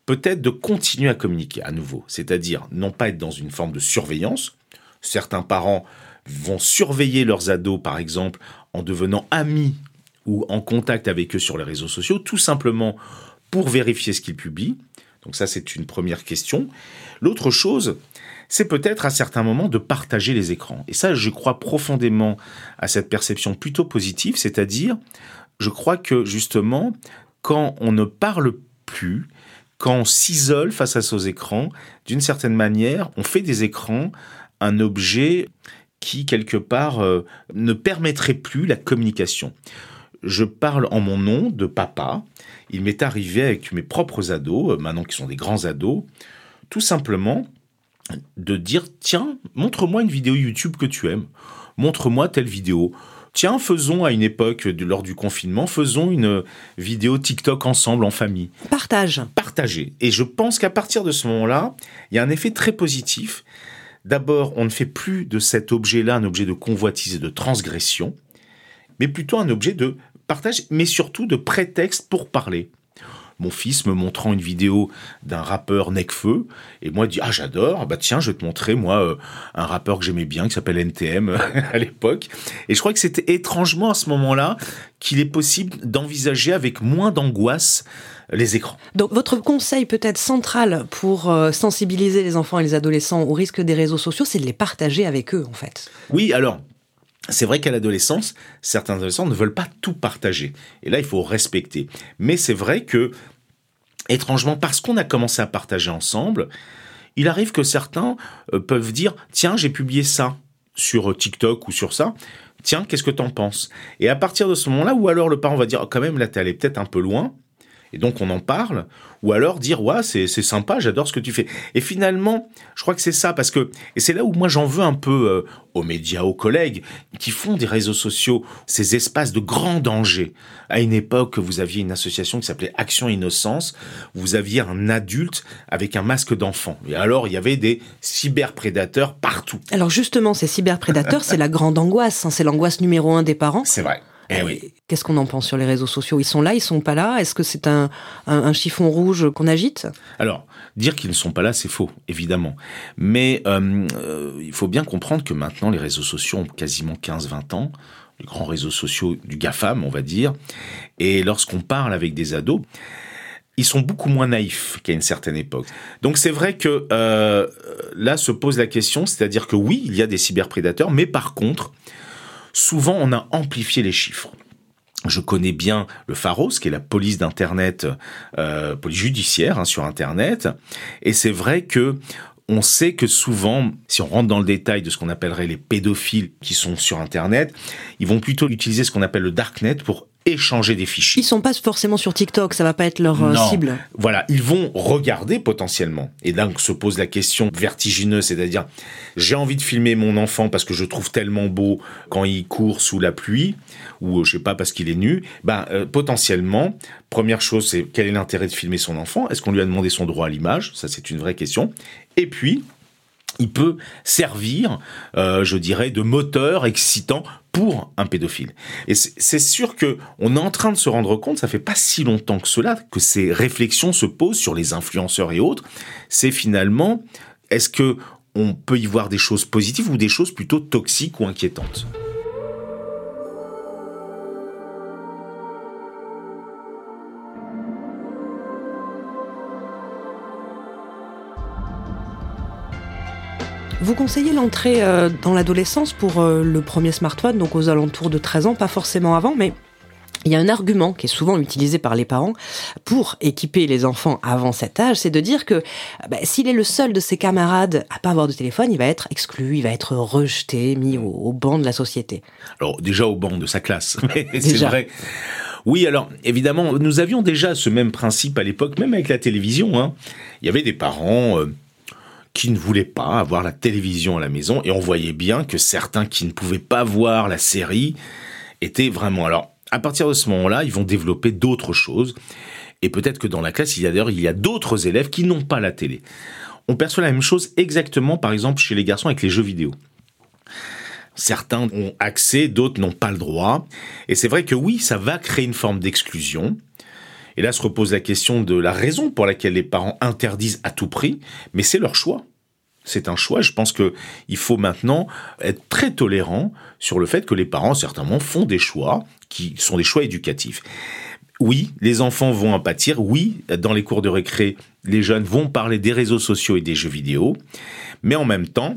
Peut-être 0.05 0.43
de 0.43 0.51
continuer 0.51 1.09
à 1.09 1.15
communiquer 1.15 1.63
à 1.63 1.71
nouveau, 1.71 2.05
c'est-à-dire 2.07 2.67
non 2.71 2.91
pas 2.91 3.09
être 3.09 3.19
dans 3.19 3.31
une 3.31 3.51
forme 3.51 3.73
de 3.73 3.79
surveillance. 3.79 4.57
Certains 5.01 5.43
parents 5.43 5.87
vont 6.27 6.59
surveiller 6.59 7.25
leurs 7.25 7.49
ados, 7.49 7.81
par 7.83 7.97
exemple, 7.97 8.41
en 8.75 8.83
devenant 8.83 9.27
amis 9.31 9.75
ou 10.27 10.45
en 10.51 10.61
contact 10.61 11.09
avec 11.09 11.35
eux 11.35 11.39
sur 11.39 11.57
les 11.57 11.65
réseaux 11.65 11.89
sociaux, 11.89 12.19
tout 12.19 12.37
simplement 12.37 12.97
pour 13.51 13.69
vérifier 13.69 14.13
ce 14.13 14.21
qu'ils 14.21 14.37
publient. 14.37 14.77
Donc 15.25 15.37
ça, 15.37 15.47
c'est 15.47 15.75
une 15.77 15.87
première 15.87 16.25
question. 16.25 16.69
L'autre 17.21 17.51
chose, 17.51 17.97
c'est 18.49 18.67
peut-être 18.67 19.05
à 19.05 19.11
certains 19.11 19.43
moments 19.43 19.69
de 19.69 19.79
partager 19.79 20.33
les 20.33 20.53
écrans. 20.53 20.85
Et 20.89 20.95
ça, 20.95 21.15
je 21.15 21.31
crois 21.31 21.61
profondément 21.61 22.37
à 22.79 22.89
cette 22.89 23.09
perception 23.09 23.55
plutôt 23.55 23.85
positive, 23.85 24.37
c'est-à-dire, 24.37 24.97
je 25.61 25.71
crois 25.71 25.97
que 25.97 26.25
justement, 26.25 26.93
quand 27.43 27.75
on 27.81 27.93
ne 27.93 28.05
parle 28.05 28.55
plus, 28.87 29.29
quand 29.77 29.95
on 29.95 30.05
s'isole 30.05 30.73
face 30.73 30.97
à 30.97 31.03
ces 31.03 31.29
écrans, 31.29 31.69
d'une 32.07 32.21
certaine 32.21 32.55
manière, 32.55 33.11
on 33.17 33.23
fait 33.23 33.43
des 33.43 33.65
écrans 33.65 34.13
un 34.61 34.81
objet 34.81 35.49
qui, 36.01 36.27
quelque 36.27 36.57
part, 36.57 37.01
euh, 37.01 37.25
ne 37.55 37.73
permettrait 37.73 38.35
plus 38.35 38.67
la 38.67 38.77
communication. 38.77 39.53
Je 40.23 40.45
parle 40.45 40.89
en 40.91 41.01
mon 41.01 41.17
nom 41.17 41.51
de 41.51 41.67
papa. 41.67 42.25
Il 42.71 42.83
m'est 42.83 43.03
arrivé 43.03 43.43
avec 43.43 43.73
mes 43.73 43.83
propres 43.83 44.33
ados, 44.33 44.73
euh, 44.73 44.77
maintenant 44.77 45.05
qui 45.05 45.17
sont 45.17 45.27
des 45.27 45.37
grands 45.37 45.65
ados, 45.65 46.03
tout 46.71 46.81
simplement 46.81 47.47
de 48.37 48.57
dire, 48.57 48.85
tiens, 49.01 49.39
montre-moi 49.55 50.03
une 50.03 50.09
vidéo 50.09 50.35
YouTube 50.35 50.77
que 50.77 50.87
tu 50.87 51.09
aimes. 51.09 51.27
Montre-moi 51.77 52.29
telle 52.29 52.49
vidéo. 52.49 52.93
Tiens, 53.33 53.59
faisons 53.59 54.05
à 54.05 54.13
une 54.13 54.23
époque, 54.23 54.65
lors 54.65 55.03
du 55.03 55.15
confinement, 55.15 55.67
faisons 55.67 56.11
une 56.11 56.43
vidéo 56.77 57.19
TikTok 57.19 57.67
ensemble 57.67 58.05
en 58.05 58.11
famille. 58.11 58.51
Partage. 58.71 59.23
Partager. 59.35 59.93
Et 60.01 60.11
je 60.11 60.25
pense 60.25 60.59
qu'à 60.59 60.71
partir 60.71 61.05
de 61.05 61.13
ce 61.13 61.29
moment-là, 61.29 61.77
il 62.11 62.17
y 62.17 62.19
a 62.19 62.23
un 62.23 62.31
effet 62.31 62.51
très 62.51 62.73
positif. 62.73 63.45
D'abord, 64.05 64.55
on 64.57 64.65
ne 64.65 64.71
fait 64.71 64.87
plus 64.87 65.27
de 65.27 65.39
cet 65.39 65.71
objet-là 65.71 66.17
un 66.17 66.25
objet 66.25 66.47
de 66.47 66.53
convoitise 66.53 67.17
et 67.17 67.19
de 67.19 67.29
transgression, 67.29 68.15
mais 68.99 69.07
plutôt 69.07 69.39
un 69.39 69.51
objet 69.51 69.73
de 69.73 69.97
partage, 70.29 70.63
mais 70.71 70.85
surtout 70.85 71.27
de 71.27 71.37
prétexte 71.37 72.09
pour 72.09 72.31
parler 72.31 72.71
mon 73.39 73.51
fils 73.51 73.87
me 73.87 73.95
montrant 73.95 74.33
une 74.33 74.41
vidéo 74.41 74.91
d'un 75.23 75.43
rappeur 75.43 75.93
Necfeu 75.93 76.47
et 76.83 76.91
moi 76.91 77.07
dit 77.07 77.21
ah 77.23 77.31
j'adore 77.31 77.87
bah 77.87 77.97
tiens 77.97 78.21
je 78.21 78.31
vais 78.33 78.39
te 78.39 78.45
montrer 78.45 78.75
moi 78.75 79.03
euh, 79.03 79.17
un 79.55 79.67
rappeur 79.67 79.99
que 79.99 80.05
j'aimais 80.05 80.25
bien 80.25 80.49
qui 80.49 80.55
s'appelle 80.55 80.79
NTM 80.79 81.39
à 81.73 81.79
l'époque 81.79 82.29
et 82.69 82.75
je 82.75 82.81
crois 82.81 82.93
que 82.93 82.99
c'était 82.99 83.33
étrangement 83.33 83.91
à 83.91 83.95
ce 83.95 84.09
moment-là 84.11 84.57
qu'il 84.99 85.21
est 85.21 85.25
possible 85.25 85.77
d'envisager 85.85 86.53
avec 86.53 86.81
moins 86.81 87.13
d'angoisse 87.13 87.85
les 88.31 88.57
écrans. 88.57 88.77
Donc 88.95 89.13
votre 89.13 89.37
conseil 89.37 89.87
peut-être 89.87 90.19
central 90.19 90.87
pour 90.91 91.31
euh, 91.31 91.53
sensibiliser 91.53 92.23
les 92.23 92.37
enfants 92.37 92.59
et 92.59 92.63
les 92.63 92.75
adolescents 92.75 93.23
au 93.23 93.33
risque 93.33 93.61
des 93.61 93.75
réseaux 93.75 93.97
sociaux, 93.97 94.27
c'est 94.27 94.39
de 94.39 94.45
les 94.45 94.53
partager 94.53 95.07
avec 95.07 95.35
eux 95.35 95.47
en 95.49 95.55
fait. 95.55 95.91
Oui, 96.11 96.33
alors 96.33 96.59
c'est 97.29 97.47
vrai 97.47 97.61
qu'à 97.61 97.71
l'adolescence, 97.71 98.35
certains 98.63 98.95
adolescents 98.97 99.27
ne 99.27 99.35
veulent 99.35 99.55
pas 99.55 99.69
tout 99.81 99.93
partager. 99.93 100.53
Et 100.83 100.91
là, 100.91 100.99
il 100.99 101.05
faut 101.05 101.23
respecter. 101.23 101.89
Mais 102.19 102.37
c'est 102.37 102.55
vrai 102.55 102.85
que, 102.85 103.11
étrangement, 104.09 104.57
parce 104.57 104.81
qu'on 104.81 104.97
a 104.97 105.05
commencé 105.05 105.43
à 105.43 105.47
partager 105.47 105.91
ensemble, 105.91 106.49
il 107.17 107.29
arrive 107.29 107.53
que 107.53 107.63
certains 107.63 108.17
euh, 108.55 108.61
peuvent 108.61 108.93
dire, 108.93 109.15
tiens, 109.33 109.57
j'ai 109.57 109.71
publié 109.71 110.03
ça 110.03 110.37
sur 110.75 111.17
TikTok 111.17 111.67
ou 111.69 111.73
sur 111.73 111.93
ça. 111.93 112.15
Tiens, 112.63 112.85
qu'est-ce 112.89 113.03
que 113.03 113.11
t'en 113.11 113.31
penses? 113.31 113.69
Et 114.01 114.09
à 114.09 114.17
partir 114.17 114.49
de 114.49 114.55
ce 114.55 114.71
moment-là, 114.71 114.95
ou 114.95 115.09
alors 115.09 115.29
le 115.29 115.41
parent 115.41 115.57
va 115.57 115.67
dire, 115.67 115.81
oh, 115.83 115.87
quand 115.87 116.01
même, 116.01 116.19
là, 116.19 116.29
t'es 116.29 116.41
allé 116.41 116.55
peut-être 116.55 116.79
un 116.79 116.87
peu 116.87 117.01
loin 117.01 117.35
et 117.93 117.99
donc 117.99 118.21
on 118.21 118.31
en 118.31 118.41
parle, 118.41 118.87
ou 119.23 119.33
alors 119.33 119.59
dire 119.59 119.83
ouais 119.83 120.03
c'est 120.03 120.27
sympa, 120.27 120.79
j'adore 120.81 121.09
ce 121.09 121.13
que 121.13 121.21
tu 121.21 121.33
fais. 121.33 121.47
Et 121.75 121.81
finalement, 121.81 122.49
je 122.75 122.83
crois 122.83 122.95
que 122.95 123.01
c'est 123.01 123.13
ça 123.13 123.33
parce 123.33 123.51
que 123.51 123.71
et 123.97 124.01
c'est 124.01 124.13
là 124.13 124.25
où 124.25 124.33
moi 124.33 124.49
j'en 124.49 124.67
veux 124.67 124.83
un 124.83 124.95
peu 124.95 125.29
euh, 125.29 125.43
aux 125.75 125.83
médias, 125.83 126.23
aux 126.23 126.35
collègues 126.35 126.83
qui 127.19 127.31
font 127.31 127.57
des 127.57 127.67
réseaux 127.67 127.95
sociaux 127.95 128.45
ces 128.67 128.97
espaces 128.97 129.33
de 129.33 129.41
grand 129.41 129.81
danger. 129.81 130.33
À 130.69 130.81
une 130.81 130.93
époque, 130.93 131.39
vous 131.39 131.61
aviez 131.61 131.83
une 131.83 131.93
association 131.93 132.41
qui 132.41 132.47
s'appelait 132.47 132.73
Action 132.77 133.09
Innocence, 133.09 133.75
vous 134.15 134.35
aviez 134.35 134.61
un 134.61 134.89
adulte 134.89 135.45
avec 135.69 135.97
un 135.97 136.03
masque 136.03 136.37
d'enfant. 136.37 136.79
Et 136.89 136.95
alors 136.95 137.27
il 137.27 137.33
y 137.33 137.37
avait 137.37 137.57
des 137.57 137.81
cyberprédateurs 138.01 139.15
partout. 139.15 139.61
Alors 139.71 139.91
justement, 139.91 140.35
ces 140.35 140.47
cyberprédateurs, 140.47 141.25
c'est 141.25 141.37
la 141.37 141.49
grande 141.49 141.79
angoisse, 141.79 142.25
hein. 142.25 142.31
c'est 142.31 142.45
l'angoisse 142.45 142.81
numéro 142.81 143.13
un 143.13 143.23
des 143.23 143.35
parents. 143.35 143.65
C'est 143.65 143.83
vrai. 143.83 144.03
Eh 144.31 144.43
oui. 144.43 144.73
Qu'est-ce 144.87 145.05
qu'on 145.05 145.17
en 145.17 145.27
pense 145.27 145.47
sur 145.47 145.57
les 145.57 145.65
réseaux 145.65 145.87
sociaux? 145.87 146.21
Ils 146.21 146.25
sont 146.25 146.43
là, 146.43 146.55
ils 146.55 146.61
sont 146.61 146.81
pas 146.81 146.95
là? 146.95 147.19
Est-ce 147.19 147.35
que 147.35 147.43
c'est 147.43 147.67
un, 147.67 147.89
un, 148.27 148.53
chiffon 148.53 148.91
rouge 148.91 149.31
qu'on 149.31 149.47
agite? 149.47 149.87
Alors, 150.19 150.47
dire 150.77 150.95
qu'ils 150.95 151.11
ne 151.11 151.15
sont 151.15 151.33
pas 151.33 151.43
là, 151.43 151.53
c'est 151.53 151.69
faux, 151.69 151.91
évidemment. 152.09 152.55
Mais 152.97 153.43
euh, 153.47 153.87
euh, 153.97 154.39
il 154.41 154.53
faut 154.53 154.69
bien 154.69 154.85
comprendre 154.85 155.25
que 155.25 155.33
maintenant, 155.33 155.71
les 155.71 155.79
réseaux 155.79 156.03
sociaux 156.03 156.39
ont 156.39 156.45
quasiment 156.45 156.95
15-20 156.95 157.55
ans, 157.55 157.73
les 158.21 158.27
grands 158.27 158.45
réseaux 158.45 158.71
sociaux 158.71 159.17
du 159.25 159.37
GAFAM, 159.37 159.85
on 159.85 159.91
va 159.91 160.03
dire. 160.03 160.35
Et 160.99 161.23
lorsqu'on 161.23 161.61
parle 161.61 161.95
avec 161.95 162.13
des 162.13 162.35
ados, 162.35 162.61
ils 163.57 163.65
sont 163.65 163.81
beaucoup 163.81 164.09
moins 164.09 164.29
naïfs 164.29 164.79
qu'à 164.83 164.93
une 164.93 165.03
certaine 165.03 165.37
époque. 165.37 165.67
Donc 166.01 166.17
c'est 166.17 166.31
vrai 166.31 166.57
que 166.57 166.87
euh, 166.93 167.49
là 167.97 168.17
se 168.17 168.31
pose 168.31 168.59
la 168.59 168.67
question, 168.67 169.05
c'est-à-dire 169.05 169.47
que 169.47 169.57
oui, 169.57 169.83
il 169.85 169.97
y 169.97 170.03
a 170.03 170.07
des 170.07 170.17
cyberprédateurs, 170.17 170.91
mais 170.91 171.07
par 171.07 171.35
contre, 171.35 171.73
souvent 172.53 172.97
on 172.99 173.13
a 173.13 173.29
amplifié 173.31 173.83
les 173.83 173.93
chiffres. 173.93 174.31
Je 175.07 175.21
connais 175.21 175.53
bien 175.53 175.87
le 176.09 176.15
Pharos, 176.15 176.49
qui 176.49 176.69
est 176.69 176.73
la 176.73 176.81
police 176.81 177.19
d'Internet, 177.19 177.87
euh, 178.37 178.75
police 178.75 178.99
judiciaire 178.99 179.59
hein, 179.59 179.65
sur 179.65 179.85
Internet, 179.85 180.49
et 181.03 181.13
c'est 181.13 181.31
vrai 181.31 181.63
que 181.63 181.97
on 182.49 182.63
sait 182.63 182.95
que 182.95 183.07
souvent, 183.07 183.73
si 183.89 184.01
on 184.01 184.07
rentre 184.07 184.29
dans 184.29 184.39
le 184.39 184.45
détail 184.45 184.81
de 184.81 184.89
ce 184.89 184.97
qu'on 184.97 185.11
appellerait 185.11 185.47
les 185.47 185.59
pédophiles 185.59 186.31
qui 186.41 186.55
sont 186.55 186.77
sur 186.77 186.99
Internet, 186.99 187.55
ils 188.01 188.07
vont 188.07 188.21
plutôt 188.21 188.49
utiliser 188.49 188.85
ce 188.85 188.91
qu'on 188.91 189.03
appelle 189.03 189.23
le 189.23 189.33
darknet 189.33 189.75
pour 189.75 190.09
échanger 190.33 190.75
des 190.75 190.87
fichiers. 190.87 191.23
Ils 191.23 191.25
sont 191.25 191.41
pas 191.41 191.53
forcément 191.55 191.97
sur 191.97 192.15
TikTok, 192.15 192.55
ça 192.55 192.65
va 192.65 192.75
pas 192.75 192.87
être 192.87 192.99
leur 192.99 193.23
euh, 193.23 193.35
cible. 193.51 193.79
Voilà, 193.97 194.25
ils 194.29 194.43
vont 194.43 194.71
regarder 194.75 195.39
potentiellement. 195.39 196.11
Et 196.23 196.33
là, 196.33 196.49
se 196.59 196.73
pose 196.73 196.99
la 196.99 197.07
question 197.07 197.51
vertigineuse, 197.55 198.27
c'est-à-dire, 198.27 198.67
j'ai 199.17 199.35
envie 199.35 199.57
de 199.57 199.63
filmer 199.63 199.95
mon 199.95 200.17
enfant 200.17 200.49
parce 200.49 200.65
que 200.65 200.75
je 200.75 200.85
trouve 200.85 201.11
tellement 201.11 201.47
beau 201.47 201.81
quand 202.09 202.25
il 202.25 202.47
court 202.47 202.81
sous 202.81 203.01
la 203.01 203.13
pluie, 203.13 203.55
ou 204.01 204.21
euh, 204.21 204.25
je 204.25 204.33
sais 204.33 204.43
pas 204.43 204.55
parce 204.55 204.73
qu'il 204.73 204.89
est 204.89 204.95
nu. 204.95 205.23
Ben, 205.45 205.65
euh, 205.71 205.87
potentiellement, 205.87 206.79
première 207.11 207.41
chose, 207.41 207.69
c'est 207.69 207.85
quel 207.85 208.07
est 208.07 208.13
l'intérêt 208.13 208.47
de 208.47 208.53
filmer 208.53 208.79
son 208.79 208.97
enfant? 208.97 209.29
Est-ce 209.29 209.43
qu'on 209.43 209.53
lui 209.53 209.61
a 209.61 209.65
demandé 209.65 209.91
son 209.91 210.07
droit 210.07 210.27
à 210.27 210.29
l'image? 210.29 210.73
Ça, 210.75 210.89
c'est 210.89 211.11
une 211.11 211.19
vraie 211.19 211.35
question. 211.35 211.73
Et 212.17 212.27
puis, 212.27 212.65
il 213.39 213.51
peut 213.51 213.77
servir, 214.03 214.81
je 215.15 215.57
dirais, 215.57 215.91
de 215.91 216.03
moteur 216.03 216.67
excitant 216.67 217.23
pour 217.59 217.93
un 217.97 218.07
pédophile. 218.07 218.55
Et 218.87 218.95
c'est 218.95 219.41
sûr 219.41 219.75
que 219.75 219.99
on 220.21 220.37
est 220.37 220.39
en 220.39 220.53
train 220.53 220.71
de 220.71 220.77
se 220.77 220.89
rendre 220.89 221.17
compte, 221.17 221.39
ça 221.39 221.49
fait 221.49 221.59
pas 221.59 221.75
si 221.75 222.05
longtemps 222.05 222.39
que 222.39 222.47
cela, 222.47 222.77
que 222.77 223.01
ces 223.01 223.33
réflexions 223.33 223.93
se 223.93 224.07
posent 224.07 224.39
sur 224.39 224.55
les 224.55 224.75
influenceurs 224.75 225.33
et 225.33 225.41
autres. 225.41 225.65
C'est 226.09 226.31
finalement, 226.31 227.03
est-ce 227.51 227.69
que 227.69 227.97
on 228.37 228.55
peut 228.55 228.79
y 228.79 228.87
voir 228.87 229.09
des 229.09 229.19
choses 229.19 229.45
positives 229.45 229.91
ou 229.91 229.97
des 229.97 230.09
choses 230.09 230.33
plutôt 230.33 230.61
toxiques 230.61 231.19
ou 231.19 231.27
inquiétantes? 231.27 231.89
Vous 243.81 243.95
conseillez 243.95 244.33
l'entrée 244.33 244.83
euh, 244.83 245.09
dans 245.23 245.35
l'adolescence 245.35 245.93
pour 245.93 246.21
euh, 246.21 246.43
le 246.43 246.61
premier 246.61 246.91
smartphone, 246.91 247.39
donc 247.39 247.55
aux 247.55 247.69
alentours 247.69 248.11
de 248.11 248.19
13 248.19 248.47
ans, 248.47 248.55
pas 248.57 248.67
forcément 248.67 249.15
avant, 249.15 249.37
mais 249.37 249.53
il 250.25 250.33
y 250.33 250.35
a 250.35 250.41
un 250.41 250.49
argument 250.49 250.93
qui 250.93 251.07
est 251.07 251.09
souvent 251.09 251.39
utilisé 251.39 251.79
par 251.79 251.95
les 251.95 252.05
parents 252.05 252.33
pour 252.85 253.15
équiper 253.21 253.69
les 253.69 253.85
enfants 253.85 254.19
avant 254.25 254.51
cet 254.51 254.81
âge, 254.81 254.97
c'est 254.97 255.11
de 255.11 255.21
dire 255.21 255.45
que 255.45 255.63
bah, 256.11 256.17
s'il 256.25 256.49
est 256.49 256.53
le 256.53 256.65
seul 256.65 256.93
de 256.93 256.99
ses 256.99 257.17
camarades 257.17 257.87
à 257.89 258.01
pas 258.01 258.11
avoir 258.11 258.27
de 258.27 258.33
téléphone, 258.33 258.73
il 258.73 258.79
va 258.79 258.87
être 258.87 259.07
exclu, 259.13 259.59
il 259.59 259.63
va 259.63 259.71
être 259.71 259.95
rejeté, 259.95 260.75
mis 260.75 260.99
au, 260.99 261.33
banc 261.33 261.61
de 261.61 261.65
la 261.65 261.73
société. 261.73 262.23
Alors 262.61 262.81
déjà 262.83 263.07
au 263.07 263.15
banc 263.15 263.37
de 263.37 263.47
sa 263.47 263.61
classe, 263.61 263.97
c'est 264.41 264.57
vrai. 264.57 264.89
Oui, 265.67 265.87
alors 265.87 266.09
évidemment, 266.25 266.73
nous 266.73 266.99
avions 266.99 267.23
déjà 267.23 267.55
ce 267.55 267.71
même 267.71 267.93
principe 267.93 268.37
à 268.41 268.43
l'époque, 268.43 268.77
même 268.81 268.95
avec 268.95 269.09
la 269.09 269.19
télévision. 269.19 269.79
Hein. 269.79 269.95
Il 270.43 270.47
y 270.47 270.49
avait 270.49 270.63
des 270.63 270.73
parents. 270.73 271.39
Euh, 271.39 271.55
qui 272.39 272.53
ne 272.53 272.57
voulaient 272.57 272.85
pas 272.85 273.19
avoir 273.19 273.43
la 273.43 273.51
télévision 273.51 274.17
à 274.17 274.21
la 274.21 274.29
maison 274.29 274.63
et 274.63 274.71
on 274.71 274.79
voyait 274.79 275.13
bien 275.13 275.43
que 275.43 275.59
certains 275.59 276.07
qui 276.07 276.25
ne 276.25 276.31
pouvaient 276.31 276.61
pas 276.61 276.85
voir 276.85 277.27
la 277.27 277.37
série 277.37 277.97
étaient 278.61 278.91
vraiment 278.91 279.27
alors 279.27 279.51
à 279.73 279.81
partir 279.81 280.07
de 280.07 280.13
ce 280.13 280.31
moment-là, 280.31 280.63
ils 280.63 280.71
vont 280.71 280.85
développer 280.85 281.33
d'autres 281.33 281.73
choses 281.73 282.15
et 282.81 282.91
peut-être 282.91 283.19
que 283.19 283.27
dans 283.27 283.41
la 283.41 283.51
classe, 283.51 283.77
il 283.77 283.83
y 283.83 283.89
a 283.89 283.91
d'ailleurs 283.91 284.13
il 284.13 284.21
y 284.21 284.29
a 284.29 284.33
d'autres 284.33 284.87
élèves 284.87 285.11
qui 285.11 285.25
n'ont 285.25 285.43
pas 285.43 285.59
la 285.59 285.73
télé. 285.73 286.01
On 286.69 286.77
perçoit 286.77 287.03
la 287.03 287.11
même 287.11 287.23
chose 287.23 287.51
exactement 287.57 288.19
par 288.19 288.33
exemple 288.33 288.61
chez 288.61 288.77
les 288.77 288.85
garçons 288.85 289.09
avec 289.09 289.21
les 289.21 289.31
jeux 289.31 289.43
vidéo. 289.43 289.73
Certains 291.17 291.63
ont 291.73 291.93
accès, 291.99 292.47
d'autres 292.47 292.81
n'ont 292.81 292.93
pas 292.93 293.11
le 293.11 293.19
droit. 293.19 293.67
Et 294.07 294.15
c'est 294.15 294.29
vrai 294.29 294.45
que 294.45 294.55
oui, 294.55 294.79
ça 294.79 294.97
va 294.97 295.19
créer 295.19 295.45
une 295.45 295.55
forme 295.55 295.81
d'exclusion. 295.81 296.57
Et 297.39 297.41
là 297.41 297.53
se 297.53 297.63
repose 297.63 297.93
la 297.93 298.01
question 298.01 298.43
de 298.43 298.57
la 298.57 298.73
raison 298.73 299.13
pour 299.13 299.25
laquelle 299.25 299.53
les 299.53 299.63
parents 299.63 299.97
interdisent 300.01 300.61
à 300.65 300.73
tout 300.73 300.89
prix, 300.89 301.21
mais 301.55 301.63
c'est 301.63 301.79
leur 301.79 301.95
choix. 301.95 302.25
C'est 302.83 303.07
un 303.07 303.15
choix. 303.15 303.43
Je 303.43 303.53
pense 303.53 303.71
que 303.71 303.95
il 304.27 304.37
faut 304.37 304.57
maintenant 304.57 305.07
être 305.41 305.63
très 305.69 305.93
tolérant 305.93 306.53
sur 306.81 306.99
le 306.99 307.07
fait 307.07 307.25
que 307.25 307.37
les 307.37 307.45
parents, 307.45 307.75
certainement, 307.75 308.19
font 308.19 308.45
des 308.45 308.59
choix 308.59 309.05
qui 309.29 309.55
sont 309.57 309.77
des 309.77 309.85
choix 309.85 310.03
éducatifs. 310.03 310.63
Oui, 311.39 311.71
les 311.81 312.01
enfants 312.01 312.33
vont 312.33 312.55
en 312.55 312.59
pâtir. 312.59 313.01
Oui, 313.01 313.37
dans 313.57 313.73
les 313.73 313.85
cours 313.85 314.03
de 314.03 314.09
récré, 314.09 314.57
les 314.83 315.05
jeunes 315.05 315.23
vont 315.23 315.49
parler 315.49 315.79
des 315.79 315.93
réseaux 315.93 316.19
sociaux 316.19 316.57
et 316.57 316.61
des 316.61 316.75
jeux 316.75 316.89
vidéo. 316.89 317.37
Mais 318.03 318.17
en 318.17 318.25
même 318.25 318.49
temps, 318.49 318.77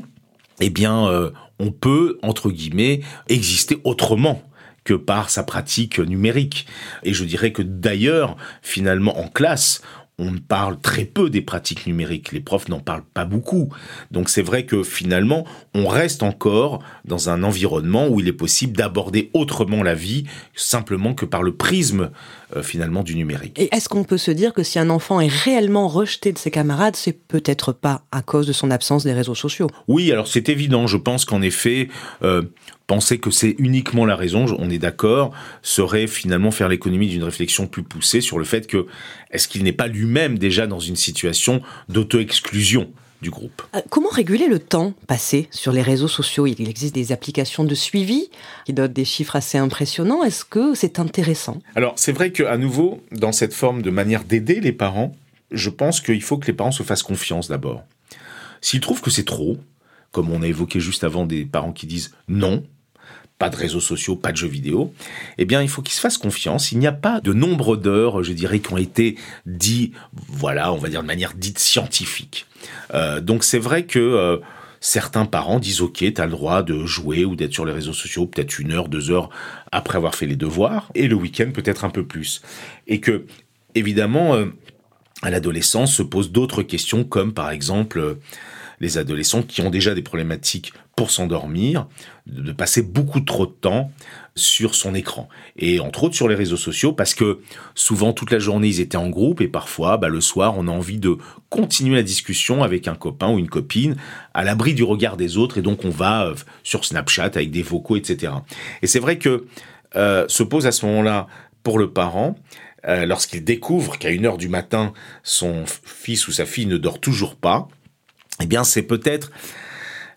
eh 0.60 0.70
bien, 0.70 1.08
euh, 1.08 1.32
on 1.58 1.72
peut, 1.72 2.20
entre 2.22 2.52
guillemets, 2.52 3.00
exister 3.28 3.78
autrement 3.82 4.40
que 4.84 4.94
par 4.94 5.30
sa 5.30 5.42
pratique 5.42 5.98
numérique. 5.98 6.66
Et 7.02 7.12
je 7.12 7.24
dirais 7.24 7.52
que 7.52 7.62
d'ailleurs, 7.62 8.36
finalement, 8.62 9.18
en 9.18 9.28
classe, 9.28 9.80
on 10.18 10.34
parle 10.36 10.80
très 10.80 11.04
peu 11.04 11.30
des 11.30 11.40
pratiques 11.40 11.86
numériques. 11.86 12.32
Les 12.32 12.40
profs 12.40 12.68
n'en 12.68 12.80
parlent 12.80 13.04
pas 13.14 13.24
beaucoup. 13.24 13.72
Donc 14.10 14.28
c'est 14.28 14.42
vrai 14.42 14.66
que 14.66 14.82
finalement, 14.82 15.46
on 15.74 15.86
reste 15.86 16.22
encore 16.22 16.82
dans 17.04 17.28
un 17.28 17.42
environnement 17.42 18.08
où 18.08 18.20
il 18.20 18.28
est 18.28 18.32
possible 18.32 18.76
d'aborder 18.76 19.30
autrement 19.34 19.82
la 19.82 19.94
vie, 19.94 20.24
simplement 20.54 21.14
que 21.14 21.24
par 21.24 21.42
le 21.42 21.54
prisme 21.54 22.10
euh, 22.56 22.62
finalement 22.62 23.02
du 23.02 23.14
numérique. 23.14 23.58
Et 23.58 23.74
est-ce 23.74 23.88
qu'on 23.88 24.04
peut 24.04 24.18
se 24.18 24.30
dire 24.30 24.52
que 24.52 24.62
si 24.62 24.78
un 24.78 24.90
enfant 24.90 25.20
est 25.20 25.32
réellement 25.32 25.88
rejeté 25.88 26.32
de 26.32 26.38
ses 26.38 26.50
camarades, 26.50 26.96
c'est 26.96 27.12
peut-être 27.12 27.72
pas 27.72 28.02
à 28.12 28.22
cause 28.22 28.46
de 28.46 28.52
son 28.52 28.70
absence 28.70 29.04
des 29.04 29.12
réseaux 29.12 29.34
sociaux? 29.34 29.68
Oui, 29.88 30.12
alors 30.12 30.28
c'est 30.28 30.48
évident. 30.48 30.86
Je 30.86 30.96
pense 30.96 31.24
qu'en 31.24 31.42
effet, 31.42 31.88
euh, 32.22 32.42
penser 32.86 33.18
que 33.18 33.30
c'est 33.30 33.54
uniquement 33.58 34.04
la 34.04 34.16
raison, 34.16 34.44
on 34.58 34.70
est 34.70 34.78
d'accord, 34.78 35.32
serait 35.62 36.06
finalement 36.06 36.50
faire 36.50 36.68
l'économie 36.68 37.08
d'une 37.08 37.24
réflexion 37.24 37.66
plus 37.66 37.82
poussée 37.82 38.20
sur 38.20 38.38
le 38.38 38.44
fait 38.44 38.66
que 38.66 38.86
est-ce 39.30 39.48
qu'il 39.48 39.62
n'est 39.64 39.72
pas 39.72 39.86
lui-même 39.86 40.38
déjà 40.38 40.66
dans 40.66 40.80
une 40.80 40.96
situation 40.96 41.62
d'auto-exclusion? 41.88 42.92
Du 43.22 43.30
groupe. 43.30 43.62
Euh, 43.74 43.80
comment 43.88 44.10
réguler 44.10 44.48
le 44.48 44.58
temps 44.58 44.92
passé 45.06 45.48
sur 45.50 45.72
les 45.72 45.80
réseaux 45.80 46.08
sociaux? 46.08 46.46
Il 46.46 46.68
existe 46.68 46.94
des 46.94 47.12
applications 47.12 47.64
de 47.64 47.74
suivi 47.74 48.28
qui 48.66 48.74
donnent 48.74 48.92
des 48.92 49.06
chiffres 49.06 49.36
assez 49.36 49.56
impressionnants. 49.56 50.22
Est-ce 50.22 50.44
que 50.44 50.74
c'est 50.74 50.98
intéressant? 50.98 51.58
Alors 51.74 51.94
c'est 51.96 52.12
vrai 52.12 52.32
qu'à 52.32 52.58
nouveau, 52.58 53.00
dans 53.12 53.32
cette 53.32 53.54
forme 53.54 53.80
de 53.80 53.90
manière 53.90 54.24
d'aider 54.24 54.60
les 54.60 54.72
parents, 54.72 55.12
je 55.50 55.70
pense 55.70 56.00
qu'il 56.00 56.22
faut 56.22 56.36
que 56.36 56.48
les 56.48 56.52
parents 56.52 56.72
se 56.72 56.82
fassent 56.82 57.02
confiance 57.02 57.48
d'abord. 57.48 57.84
S'ils 58.60 58.80
trouvent 58.80 59.00
que 59.00 59.10
c'est 59.10 59.24
trop, 59.24 59.56
comme 60.10 60.30
on 60.30 60.42
a 60.42 60.46
évoqué 60.46 60.80
juste 60.80 61.04
avant 61.04 61.24
des 61.24 61.44
parents 61.44 61.72
qui 61.72 61.86
disent 61.86 62.14
non, 62.28 62.64
pas 63.42 63.50
de 63.50 63.56
réseaux 63.56 63.80
sociaux, 63.80 64.14
pas 64.14 64.30
de 64.30 64.36
jeux 64.36 64.46
vidéo, 64.46 64.94
eh 65.36 65.44
bien, 65.44 65.62
il 65.62 65.68
faut 65.68 65.82
qu'ils 65.82 65.94
se 65.94 66.00
fassent 66.00 66.16
confiance. 66.16 66.70
Il 66.70 66.78
n'y 66.78 66.86
a 66.86 66.92
pas 66.92 67.20
de 67.20 67.32
nombre 67.32 67.76
d'heures, 67.76 68.22
je 68.22 68.32
dirais, 68.32 68.60
qui 68.60 68.72
ont 68.72 68.76
été 68.76 69.16
dit, 69.46 69.90
voilà, 70.28 70.72
on 70.72 70.76
va 70.76 70.88
dire 70.88 71.02
de 71.02 71.08
manière 71.08 71.34
dite 71.34 71.58
scientifique. 71.58 72.46
Euh, 72.94 73.20
donc, 73.20 73.42
c'est 73.42 73.58
vrai 73.58 73.84
que 73.84 73.98
euh, 73.98 74.36
certains 74.78 75.24
parents 75.24 75.58
disent, 75.58 75.80
OK, 75.80 75.96
tu 75.98 76.20
as 76.20 76.26
le 76.26 76.30
droit 76.30 76.62
de 76.62 76.86
jouer 76.86 77.24
ou 77.24 77.34
d'être 77.34 77.52
sur 77.52 77.64
les 77.64 77.72
réseaux 77.72 77.92
sociaux 77.92 78.26
peut-être 78.26 78.60
une 78.60 78.70
heure, 78.70 78.88
deux 78.88 79.10
heures 79.10 79.28
après 79.72 79.96
avoir 79.96 80.14
fait 80.14 80.26
les 80.26 80.36
devoirs, 80.36 80.92
et 80.94 81.08
le 81.08 81.16
week-end 81.16 81.50
peut-être 81.52 81.84
un 81.84 81.90
peu 81.90 82.04
plus. 82.04 82.42
Et 82.86 83.00
que, 83.00 83.26
évidemment, 83.74 84.36
euh, 84.36 84.46
à 85.22 85.30
l'adolescence 85.30 85.92
se 85.92 86.04
posent 86.04 86.30
d'autres 86.30 86.62
questions, 86.62 87.02
comme 87.02 87.32
par 87.32 87.50
exemple 87.50 88.18
les 88.82 88.98
adolescents 88.98 89.42
qui 89.42 89.62
ont 89.62 89.70
déjà 89.70 89.94
des 89.94 90.02
problématiques 90.02 90.74
pour 90.96 91.10
s'endormir, 91.10 91.86
de 92.26 92.52
passer 92.52 92.82
beaucoup 92.82 93.20
trop 93.20 93.46
de 93.46 93.52
temps 93.52 93.90
sur 94.34 94.74
son 94.74 94.94
écran. 94.94 95.28
Et 95.56 95.78
entre 95.78 96.04
autres 96.04 96.16
sur 96.16 96.28
les 96.28 96.34
réseaux 96.34 96.56
sociaux, 96.56 96.92
parce 96.92 97.14
que 97.14 97.38
souvent 97.74 98.12
toute 98.12 98.32
la 98.32 98.40
journée 98.40 98.68
ils 98.68 98.80
étaient 98.80 98.96
en 98.96 99.08
groupe 99.08 99.40
et 99.40 99.48
parfois 99.48 99.96
bah, 99.98 100.08
le 100.08 100.20
soir 100.20 100.54
on 100.58 100.66
a 100.66 100.70
envie 100.70 100.98
de 100.98 101.16
continuer 101.48 101.94
la 101.94 102.02
discussion 102.02 102.62
avec 102.64 102.88
un 102.88 102.94
copain 102.96 103.30
ou 103.30 103.38
une 103.38 103.48
copine 103.48 103.96
à 104.34 104.42
l'abri 104.42 104.74
du 104.74 104.82
regard 104.82 105.16
des 105.16 105.36
autres 105.36 105.58
et 105.58 105.62
donc 105.62 105.84
on 105.84 105.90
va 105.90 106.26
euh, 106.26 106.34
sur 106.64 106.84
Snapchat 106.84 107.24
avec 107.34 107.52
des 107.52 107.62
vocaux, 107.62 107.96
etc. 107.96 108.32
Et 108.82 108.88
c'est 108.88 109.00
vrai 109.00 109.16
que 109.16 109.46
euh, 109.94 110.26
se 110.28 110.42
pose 110.42 110.66
à 110.66 110.72
ce 110.72 110.84
moment-là 110.86 111.28
pour 111.62 111.78
le 111.78 111.90
parent 111.90 112.36
euh, 112.88 113.06
lorsqu'il 113.06 113.44
découvre 113.44 113.96
qu'à 113.96 114.10
une 114.10 114.26
heure 114.26 114.38
du 114.38 114.48
matin 114.48 114.92
son 115.22 115.64
fils 115.66 116.26
ou 116.26 116.32
sa 116.32 116.46
fille 116.46 116.66
ne 116.66 116.78
dort 116.78 116.98
toujours 116.98 117.36
pas, 117.36 117.68
eh 118.40 118.46
bien 118.46 118.64
c'est 118.64 118.82
peut-être 118.82 119.30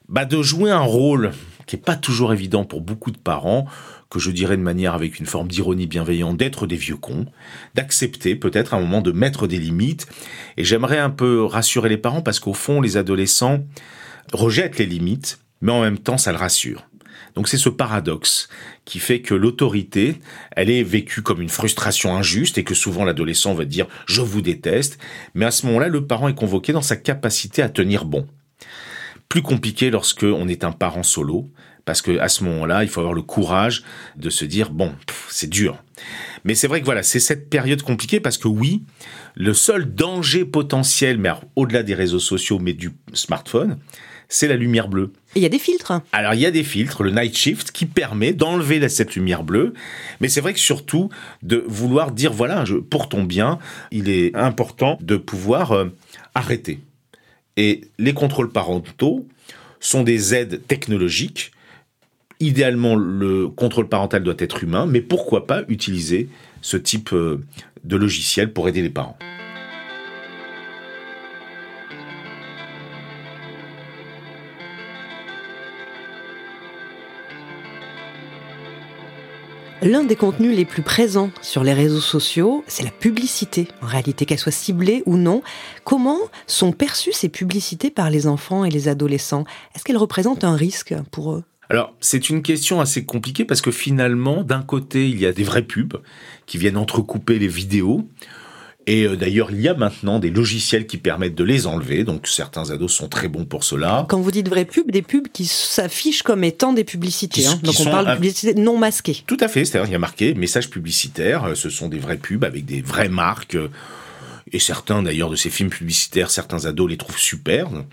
bah, 0.09 0.25
de 0.25 0.41
jouer 0.41 0.71
un 0.71 0.79
rôle 0.79 1.31
qui 1.65 1.75
est 1.75 1.79
pas 1.79 1.95
toujours 1.95 2.31
évident 2.33 2.63
pour 2.63 2.81
beaucoup 2.81 3.11
de 3.11 3.17
parents, 3.17 3.65
que 4.09 4.19
je 4.19 4.31
dirais 4.31 4.57
de 4.57 4.61
manière 4.61 4.93
avec 4.93 5.19
une 5.19 5.25
forme 5.25 5.47
d'ironie 5.47 5.87
bienveillante, 5.87 6.37
d'être 6.37 6.67
des 6.67 6.75
vieux 6.75 6.97
cons, 6.97 7.25
d'accepter 7.73 8.35
peut-être 8.35 8.73
un 8.73 8.79
moment 8.79 9.01
de 9.01 9.11
mettre 9.11 9.47
des 9.47 9.57
limites. 9.57 10.05
Et 10.57 10.63
j'aimerais 10.63 10.99
un 10.99 11.09
peu 11.09 11.43
rassurer 11.43 11.89
les 11.89 11.97
parents 11.97 12.21
parce 12.21 12.39
qu'au 12.39 12.53
fond, 12.53 12.81
les 12.81 12.97
adolescents 12.97 13.65
rejettent 14.31 14.77
les 14.77 14.85
limites, 14.85 15.39
mais 15.61 15.71
en 15.71 15.81
même 15.81 15.97
temps, 15.97 16.17
ça 16.17 16.31
le 16.31 16.37
rassure. 16.37 16.85
Donc 17.35 17.49
c'est 17.49 17.57
ce 17.57 17.69
paradoxe 17.69 18.47
qui 18.85 18.99
fait 18.99 19.21
que 19.21 19.33
l'autorité, 19.33 20.19
elle 20.55 20.69
est 20.69 20.83
vécue 20.83 21.21
comme 21.21 21.41
une 21.41 21.49
frustration 21.49 22.15
injuste 22.15 22.57
et 22.57 22.63
que 22.63 22.73
souvent 22.73 23.03
l'adolescent 23.03 23.53
va 23.53 23.65
dire 23.65 23.87
je 24.05 24.21
vous 24.21 24.41
déteste, 24.41 24.97
mais 25.33 25.45
à 25.45 25.51
ce 25.51 25.65
moment-là, 25.67 25.89
le 25.89 26.05
parent 26.07 26.29
est 26.29 26.35
convoqué 26.35 26.71
dans 26.71 26.81
sa 26.81 26.95
capacité 26.95 27.61
à 27.61 27.69
tenir 27.69 28.05
bon. 28.05 28.25
Plus 29.27 29.41
compliqué 29.41 29.89
lorsque 29.89 30.23
on 30.23 30.47
est 30.47 30.63
un 30.63 30.71
parent 30.71 31.03
solo, 31.03 31.49
parce 31.83 32.01
que 32.01 32.17
à 32.17 32.29
ce 32.29 32.43
moment-là, 32.45 32.83
il 32.83 32.89
faut 32.89 32.99
avoir 32.99 33.13
le 33.13 33.21
courage 33.21 33.83
de 34.15 34.29
se 34.29 34.45
dire 34.45 34.71
bon, 34.71 34.93
c'est 35.29 35.49
dur. 35.49 35.83
Mais 36.43 36.55
c'est 36.55 36.67
vrai 36.67 36.79
que 36.79 36.85
voilà, 36.85 37.03
c'est 37.03 37.19
cette 37.19 37.49
période 37.49 37.81
compliquée 37.81 38.19
parce 38.19 38.37
que 38.37 38.47
oui, 38.47 38.83
le 39.35 39.53
seul 39.53 39.93
danger 39.93 40.45
potentiel, 40.45 41.17
mais 41.17 41.31
au-delà 41.55 41.83
des 41.83 41.95
réseaux 41.95 42.19
sociaux, 42.19 42.59
mais 42.59 42.73
du 42.73 42.93
smartphone, 43.13 43.77
c'est 44.29 44.47
la 44.47 44.55
lumière 44.55 44.87
bleue. 44.87 45.11
Et 45.35 45.39
il 45.39 45.41
y 45.43 45.45
a 45.45 45.49
des 45.49 45.59
filtres. 45.59 46.01
Alors 46.11 46.33
il 46.33 46.39
y 46.39 46.45
a 46.45 46.51
des 46.51 46.63
filtres, 46.63 47.03
le 47.03 47.11
night 47.11 47.35
shift, 47.35 47.71
qui 47.71 47.85
permet 47.85 48.33
d'enlever 48.33 48.87
cette 48.89 49.15
lumière 49.15 49.43
bleue. 49.43 49.73
Mais 50.21 50.27
c'est 50.27 50.41
vrai 50.41 50.53
que 50.53 50.59
surtout 50.59 51.09
de 51.43 51.63
vouloir 51.67 52.11
dire 52.11 52.33
voilà, 52.33 52.63
pour 52.89 53.09
ton 53.09 53.23
bien, 53.23 53.59
il 53.91 54.09
est 54.09 54.35
important 54.35 54.97
de 55.01 55.17
pouvoir 55.17 55.71
euh, 55.71 55.85
arrêter. 56.33 56.79
Et 57.57 57.81
les 57.99 58.13
contrôles 58.13 58.51
parentaux 58.51 59.27
sont 59.79 60.03
des 60.03 60.33
aides 60.33 60.61
technologiques. 60.67 61.51
Idéalement, 62.39 62.95
le 62.95 63.47
contrôle 63.47 63.87
parental 63.87 64.23
doit 64.23 64.35
être 64.39 64.63
humain, 64.63 64.85
mais 64.85 65.01
pourquoi 65.01 65.47
pas 65.47 65.63
utiliser 65.69 66.27
ce 66.61 66.75
type 66.75 67.13
euh, 67.13 67.41
de 67.83 67.95
logiciel 67.95 68.51
pour 68.51 68.67
aider 68.67 68.81
les 68.81 68.89
parents. 68.89 69.17
L'un 79.85 80.03
des 80.03 80.15
contenus 80.15 80.57
les 80.57 80.65
plus 80.65 80.81
présents 80.81 81.29
sur 81.43 81.63
les 81.63 81.71
réseaux 81.71 82.01
sociaux, 82.01 82.63
c'est 82.65 82.83
la 82.83 82.89
publicité. 82.89 83.67
En 83.83 83.85
réalité, 83.85 84.25
qu'elle 84.25 84.39
soit 84.39 84.51
ciblée 84.51 85.03
ou 85.05 85.15
non, 85.15 85.43
comment 85.83 86.17
sont 86.47 86.71
perçues 86.71 87.13
ces 87.13 87.29
publicités 87.29 87.91
par 87.91 88.09
les 88.09 88.25
enfants 88.25 88.65
et 88.65 88.71
les 88.71 88.87
adolescents? 88.87 89.43
Est-ce 89.75 89.83
qu'elles 89.83 89.97
représentent 89.97 90.43
un 90.43 90.55
risque 90.55 90.95
pour 91.11 91.33
eux? 91.33 91.43
Alors, 91.69 91.93
c'est 91.99 92.31
une 92.31 92.41
question 92.41 92.81
assez 92.81 93.05
compliquée 93.05 93.45
parce 93.45 93.61
que 93.61 93.69
finalement, 93.69 94.41
d'un 94.41 94.63
côté, 94.63 95.07
il 95.07 95.19
y 95.19 95.27
a 95.27 95.31
des 95.31 95.43
vraies 95.43 95.61
pubs 95.61 96.01
qui 96.47 96.57
viennent 96.57 96.77
entrecouper 96.77 97.37
les 97.37 97.47
vidéos. 97.47 98.09
Et 98.87 99.05
euh, 99.05 99.15
d'ailleurs, 99.15 99.49
il 99.51 99.61
y 99.61 99.67
a 99.67 99.73
maintenant 99.73 100.19
des 100.19 100.29
logiciels 100.29 100.85
qui 100.85 100.97
permettent 100.97 101.35
de 101.35 101.43
les 101.43 101.65
enlever, 101.65 102.03
donc 102.03 102.27
certains 102.27 102.69
ados 102.69 102.93
sont 102.93 103.07
très 103.07 103.27
bons 103.27 103.45
pour 103.45 103.63
cela. 103.63 104.05
Quand 104.09 104.19
vous 104.19 104.31
dites 104.31 104.47
vraies 104.47 104.65
pubs, 104.65 104.91
des 104.91 105.01
pubs 105.01 105.27
qui 105.33 105.45
s'affichent 105.45 106.21
comme 106.21 106.43
étant 106.43 106.73
des 106.73 106.83
publicités, 106.83 107.47
hein. 107.47 107.59
donc 107.63 107.75
on 107.79 107.85
parle 107.85 108.07
de 108.07 108.13
publicité 108.13 108.53
non 108.53 108.77
masquée. 108.77 109.23
Tout 109.25 109.37
à 109.39 109.47
fait, 109.47 109.65
c'est-à-dire 109.65 109.89
il 109.89 109.93
y 109.93 109.95
a 109.95 109.99
marqué 109.99 110.33
message 110.35 110.69
publicitaire, 110.69 111.45
euh, 111.45 111.55
ce 111.55 111.69
sont 111.69 111.89
des 111.89 111.99
vraies 111.99 112.17
pubs 112.17 112.43
avec 112.43 112.65
des 112.65 112.81
vraies 112.81 113.09
marques, 113.09 113.57
et 114.51 114.59
certains 114.59 115.01
d'ailleurs 115.01 115.31
de 115.31 115.35
ces 115.35 115.49
films 115.49 115.71
publicitaires, 115.71 116.29
certains 116.29 116.65
ados 116.65 116.89
les 116.89 116.97
trouvent 116.97 117.17
superbes. 117.17 117.83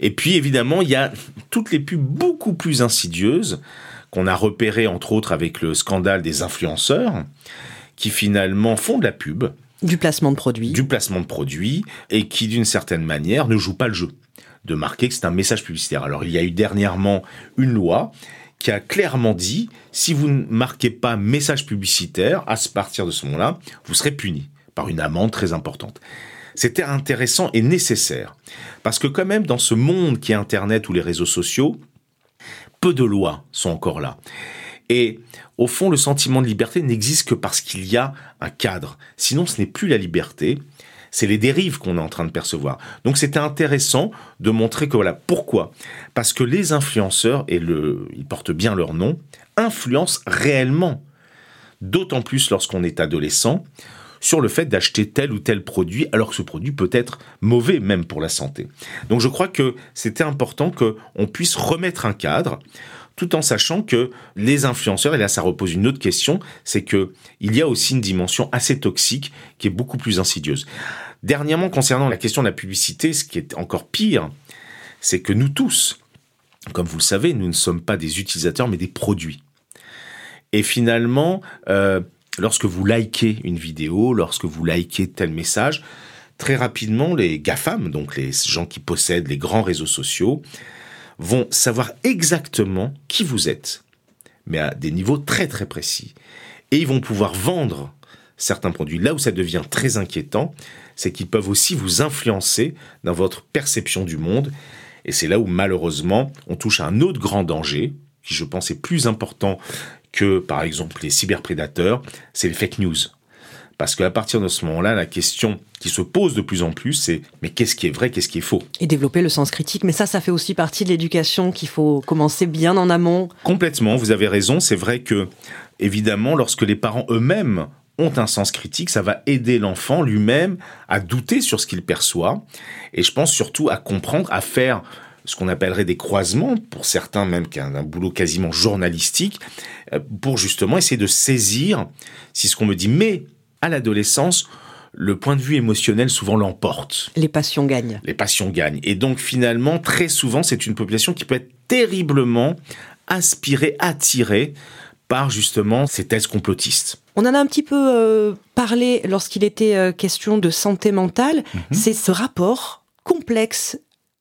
Et 0.00 0.10
puis 0.10 0.34
évidemment, 0.34 0.82
il 0.82 0.90
y 0.90 0.94
a 0.94 1.12
toutes 1.50 1.72
les 1.72 1.80
pubs 1.80 2.00
beaucoup 2.00 2.52
plus 2.52 2.82
insidieuses 2.82 3.60
qu'on 4.10 4.26
a 4.26 4.34
repérées 4.34 4.86
entre 4.86 5.12
autres 5.12 5.32
avec 5.32 5.60
le 5.60 5.74
scandale 5.74 6.22
des 6.22 6.42
influenceurs, 6.42 7.24
qui 7.96 8.10
finalement 8.10 8.76
font 8.76 8.98
de 8.98 9.04
la 9.04 9.12
pub, 9.12 9.44
du 9.82 9.98
placement 9.98 10.30
de 10.30 10.36
produits. 10.36 10.70
Du 10.70 10.84
placement 10.84 11.20
de 11.20 11.26
produits 11.26 11.84
et 12.10 12.28
qui, 12.28 12.48
d'une 12.48 12.64
certaine 12.64 13.04
manière, 13.04 13.48
ne 13.48 13.56
joue 13.56 13.74
pas 13.74 13.88
le 13.88 13.94
jeu. 13.94 14.08
De 14.64 14.74
marquer 14.74 15.08
que 15.08 15.14
c'est 15.14 15.24
un 15.24 15.30
message 15.30 15.62
publicitaire. 15.64 16.02
Alors, 16.02 16.24
il 16.24 16.30
y 16.30 16.38
a 16.38 16.42
eu 16.42 16.50
dernièrement 16.50 17.22
une 17.56 17.72
loi 17.72 18.12
qui 18.58 18.70
a 18.70 18.80
clairement 18.80 19.34
dit, 19.34 19.70
si 19.92 20.12
vous 20.12 20.28
ne 20.28 20.44
marquez 20.46 20.90
pas 20.90 21.16
message 21.16 21.64
publicitaire, 21.64 22.42
à 22.48 22.56
partir 22.74 23.06
de 23.06 23.12
ce 23.12 23.24
moment-là, 23.26 23.58
vous 23.84 23.94
serez 23.94 24.10
puni 24.10 24.50
par 24.74 24.88
une 24.88 25.00
amende 25.00 25.30
très 25.30 25.52
importante. 25.52 26.00
C'était 26.54 26.82
intéressant 26.82 27.50
et 27.52 27.62
nécessaire. 27.62 28.36
Parce 28.82 28.98
que 28.98 29.06
quand 29.06 29.24
même, 29.24 29.46
dans 29.46 29.58
ce 29.58 29.74
monde 29.74 30.18
qui 30.18 30.32
est 30.32 30.34
Internet 30.34 30.88
ou 30.88 30.92
les 30.92 31.00
réseaux 31.00 31.26
sociaux, 31.26 31.76
peu 32.80 32.94
de 32.94 33.04
lois 33.04 33.44
sont 33.52 33.70
encore 33.70 34.00
là. 34.00 34.18
Et 34.88 35.20
au 35.58 35.66
fond, 35.66 35.90
le 35.90 35.96
sentiment 35.96 36.40
de 36.40 36.46
liberté 36.46 36.82
n'existe 36.82 37.28
que 37.28 37.34
parce 37.34 37.60
qu'il 37.60 37.84
y 37.84 37.96
a 37.96 38.14
un 38.40 38.50
cadre. 38.50 38.98
Sinon, 39.16 39.46
ce 39.46 39.60
n'est 39.60 39.66
plus 39.66 39.88
la 39.88 39.98
liberté, 39.98 40.58
c'est 41.10 41.26
les 41.26 41.38
dérives 41.38 41.78
qu'on 41.78 41.98
est 41.98 42.00
en 42.00 42.08
train 42.08 42.24
de 42.24 42.30
percevoir. 42.30 42.78
Donc 43.04 43.18
c'était 43.18 43.38
intéressant 43.38 44.10
de 44.40 44.50
montrer 44.50 44.88
que 44.88 44.96
voilà 44.96 45.14
pourquoi 45.14 45.72
parce 46.14 46.32
que 46.32 46.44
les 46.44 46.72
influenceurs 46.72 47.44
et 47.48 47.58
le 47.58 48.08
ils 48.16 48.26
portent 48.26 48.52
bien 48.52 48.74
leur 48.74 48.94
nom 48.94 49.18
influencent 49.56 50.20
réellement 50.26 51.02
d'autant 51.80 52.22
plus 52.22 52.50
lorsqu'on 52.50 52.82
est 52.82 53.00
adolescent 53.00 53.64
sur 54.20 54.40
le 54.40 54.48
fait 54.48 54.66
d'acheter 54.66 55.10
tel 55.10 55.32
ou 55.32 55.38
tel 55.38 55.62
produit 55.62 56.08
alors 56.12 56.30
que 56.30 56.34
ce 56.34 56.42
produit 56.42 56.72
peut 56.72 56.90
être 56.92 57.18
mauvais 57.40 57.78
même 57.78 58.04
pour 58.04 58.20
la 58.20 58.28
santé. 58.28 58.68
Donc 59.08 59.20
je 59.20 59.28
crois 59.28 59.48
que 59.48 59.74
c'était 59.94 60.24
important 60.24 60.70
que 60.70 60.96
on 61.14 61.26
puisse 61.26 61.54
remettre 61.54 62.04
un 62.04 62.12
cadre 62.12 62.58
tout 63.18 63.34
en 63.34 63.42
sachant 63.42 63.82
que 63.82 64.10
les 64.36 64.64
influenceurs, 64.64 65.14
et 65.14 65.18
là 65.18 65.28
ça 65.28 65.42
repose 65.42 65.74
une 65.74 65.86
autre 65.86 65.98
question, 65.98 66.38
c'est 66.64 66.84
que 66.84 67.12
il 67.40 67.54
y 67.54 67.60
a 67.60 67.68
aussi 67.68 67.94
une 67.94 68.00
dimension 68.00 68.48
assez 68.52 68.78
toxique 68.78 69.32
qui 69.58 69.66
est 69.66 69.70
beaucoup 69.70 69.98
plus 69.98 70.20
insidieuse. 70.20 70.66
Dernièrement, 71.24 71.68
concernant 71.68 72.08
la 72.08 72.16
question 72.16 72.42
de 72.42 72.48
la 72.48 72.52
publicité, 72.52 73.12
ce 73.12 73.24
qui 73.24 73.38
est 73.38 73.54
encore 73.54 73.88
pire, 73.88 74.30
c'est 75.00 75.20
que 75.20 75.32
nous 75.32 75.48
tous, 75.48 75.98
comme 76.72 76.86
vous 76.86 76.98
le 76.98 77.02
savez, 77.02 77.34
nous 77.34 77.48
ne 77.48 77.52
sommes 77.52 77.80
pas 77.80 77.96
des 77.96 78.20
utilisateurs, 78.20 78.68
mais 78.68 78.76
des 78.76 78.86
produits. 78.86 79.42
Et 80.52 80.62
finalement, 80.62 81.42
euh, 81.68 82.00
lorsque 82.38 82.66
vous 82.66 82.84
likez 82.86 83.38
une 83.42 83.58
vidéo, 83.58 84.14
lorsque 84.14 84.44
vous 84.44 84.64
likez 84.64 85.08
tel 85.08 85.30
message, 85.30 85.82
très 86.38 86.54
rapidement, 86.54 87.16
les 87.16 87.40
GAFAM, 87.40 87.90
donc 87.90 88.16
les 88.16 88.30
gens 88.32 88.64
qui 88.64 88.78
possèdent 88.78 89.26
les 89.26 89.38
grands 89.38 89.62
réseaux 89.62 89.86
sociaux, 89.86 90.40
vont 91.18 91.46
savoir 91.50 91.92
exactement 92.04 92.94
qui 93.08 93.24
vous 93.24 93.48
êtes, 93.48 93.84
mais 94.46 94.58
à 94.58 94.74
des 94.74 94.90
niveaux 94.90 95.18
très 95.18 95.48
très 95.48 95.66
précis. 95.66 96.14
Et 96.70 96.78
ils 96.78 96.86
vont 96.86 97.00
pouvoir 97.00 97.34
vendre 97.34 97.92
certains 98.36 98.70
produits. 98.70 98.98
Là 98.98 99.14
où 99.14 99.18
ça 99.18 99.32
devient 99.32 99.62
très 99.68 99.96
inquiétant, 99.96 100.54
c'est 100.96 101.12
qu'ils 101.12 101.26
peuvent 101.26 101.48
aussi 101.48 101.74
vous 101.74 102.02
influencer 102.02 102.74
dans 103.04 103.12
votre 103.12 103.42
perception 103.42 104.04
du 104.04 104.16
monde. 104.16 104.52
Et 105.04 105.12
c'est 105.12 105.28
là 105.28 105.38
où 105.38 105.46
malheureusement 105.46 106.32
on 106.46 106.56
touche 106.56 106.80
à 106.80 106.86
un 106.86 107.00
autre 107.00 107.20
grand 107.20 107.42
danger, 107.42 107.94
qui 108.22 108.34
je 108.34 108.44
pense 108.44 108.70
est 108.70 108.80
plus 108.80 109.06
important 109.06 109.58
que 110.12 110.38
par 110.38 110.62
exemple 110.62 111.02
les 111.02 111.10
cyberprédateurs, 111.10 112.02
c'est 112.32 112.48
les 112.48 112.54
fake 112.54 112.78
news. 112.78 112.96
Parce 113.78 113.94
qu'à 113.94 114.10
partir 114.10 114.40
de 114.40 114.48
ce 114.48 114.64
moment-là, 114.64 114.94
la 114.94 115.06
question 115.06 115.60
qui 115.78 115.88
se 115.88 116.02
pose 116.02 116.34
de 116.34 116.40
plus 116.40 116.64
en 116.64 116.72
plus, 116.72 116.94
c'est 116.94 117.22
mais 117.42 117.50
qu'est-ce 117.50 117.76
qui 117.76 117.86
est 117.86 117.90
vrai, 117.90 118.10
qu'est-ce 118.10 118.28
qui 118.28 118.38
est 118.38 118.42
faux? 118.42 118.60
Et 118.80 118.88
développer 118.88 119.22
le 119.22 119.28
sens 119.28 119.52
critique. 119.52 119.84
Mais 119.84 119.92
ça, 119.92 120.06
ça 120.06 120.20
fait 120.20 120.32
aussi 120.32 120.54
partie 120.54 120.82
de 120.82 120.88
l'éducation 120.88 121.52
qu'il 121.52 121.68
faut 121.68 122.00
commencer 122.04 122.46
bien 122.46 122.76
en 122.76 122.90
amont. 122.90 123.28
Complètement, 123.44 123.94
vous 123.94 124.10
avez 124.10 124.26
raison. 124.26 124.58
C'est 124.58 124.74
vrai 124.74 125.00
que, 125.00 125.28
évidemment, 125.78 126.34
lorsque 126.34 126.62
les 126.62 126.74
parents 126.74 127.06
eux-mêmes 127.08 127.68
ont 127.98 128.12
un 128.16 128.26
sens 128.26 128.50
critique, 128.50 128.90
ça 128.90 129.00
va 129.00 129.22
aider 129.26 129.60
l'enfant 129.60 130.02
lui-même 130.02 130.56
à 130.88 130.98
douter 130.98 131.40
sur 131.40 131.60
ce 131.60 131.68
qu'il 131.68 131.82
perçoit. 131.82 132.44
Et 132.94 133.04
je 133.04 133.12
pense 133.12 133.32
surtout 133.32 133.70
à 133.70 133.76
comprendre, 133.76 134.28
à 134.32 134.40
faire 134.40 134.82
ce 135.24 135.36
qu'on 135.36 135.46
appellerait 135.46 135.84
des 135.84 135.96
croisements, 135.96 136.56
pour 136.56 136.84
certains 136.84 137.26
même 137.26 137.46
qu'un 137.46 137.82
boulot 137.84 138.10
quasiment 138.10 138.50
journalistique, 138.50 139.38
euh, 139.92 140.00
pour 140.20 140.36
justement 140.36 140.78
essayer 140.78 140.96
de 140.96 141.06
saisir 141.06 141.86
si 142.32 142.48
ce 142.48 142.56
qu'on 142.56 142.66
me 142.66 142.74
dit, 142.74 142.88
mais 142.88 143.24
à 143.62 143.68
l'adolescence, 143.68 144.48
le 144.92 145.18
point 145.18 145.36
de 145.36 145.40
vue 145.40 145.56
émotionnel 145.56 146.10
souvent 146.10 146.36
l'emporte. 146.36 147.10
Les 147.16 147.28
passions 147.28 147.66
gagnent. 147.66 148.00
Les 148.04 148.14
passions 148.14 148.50
gagnent. 148.50 148.80
Et 148.82 148.94
donc 148.94 149.18
finalement, 149.18 149.78
très 149.78 150.08
souvent, 150.08 150.42
c'est 150.42 150.66
une 150.66 150.74
population 150.74 151.12
qui 151.12 151.24
peut 151.24 151.36
être 151.36 151.50
terriblement 151.68 152.56
aspirée, 153.06 153.76
attirée 153.78 154.54
par 155.08 155.30
justement 155.30 155.86
ces 155.86 156.06
thèses 156.06 156.26
complotistes. 156.26 157.00
On 157.16 157.24
en 157.26 157.34
a 157.34 157.38
un 157.38 157.46
petit 157.46 157.62
peu 157.62 157.76
euh, 157.76 158.34
parlé 158.54 159.00
lorsqu'il 159.08 159.42
était 159.42 159.74
euh, 159.74 159.92
question 159.92 160.38
de 160.38 160.50
santé 160.50 160.92
mentale. 160.92 161.42
Mhm. 161.54 161.62
C'est 161.72 161.94
ce 161.94 162.10
rapport 162.10 162.84
complexe 163.04 163.78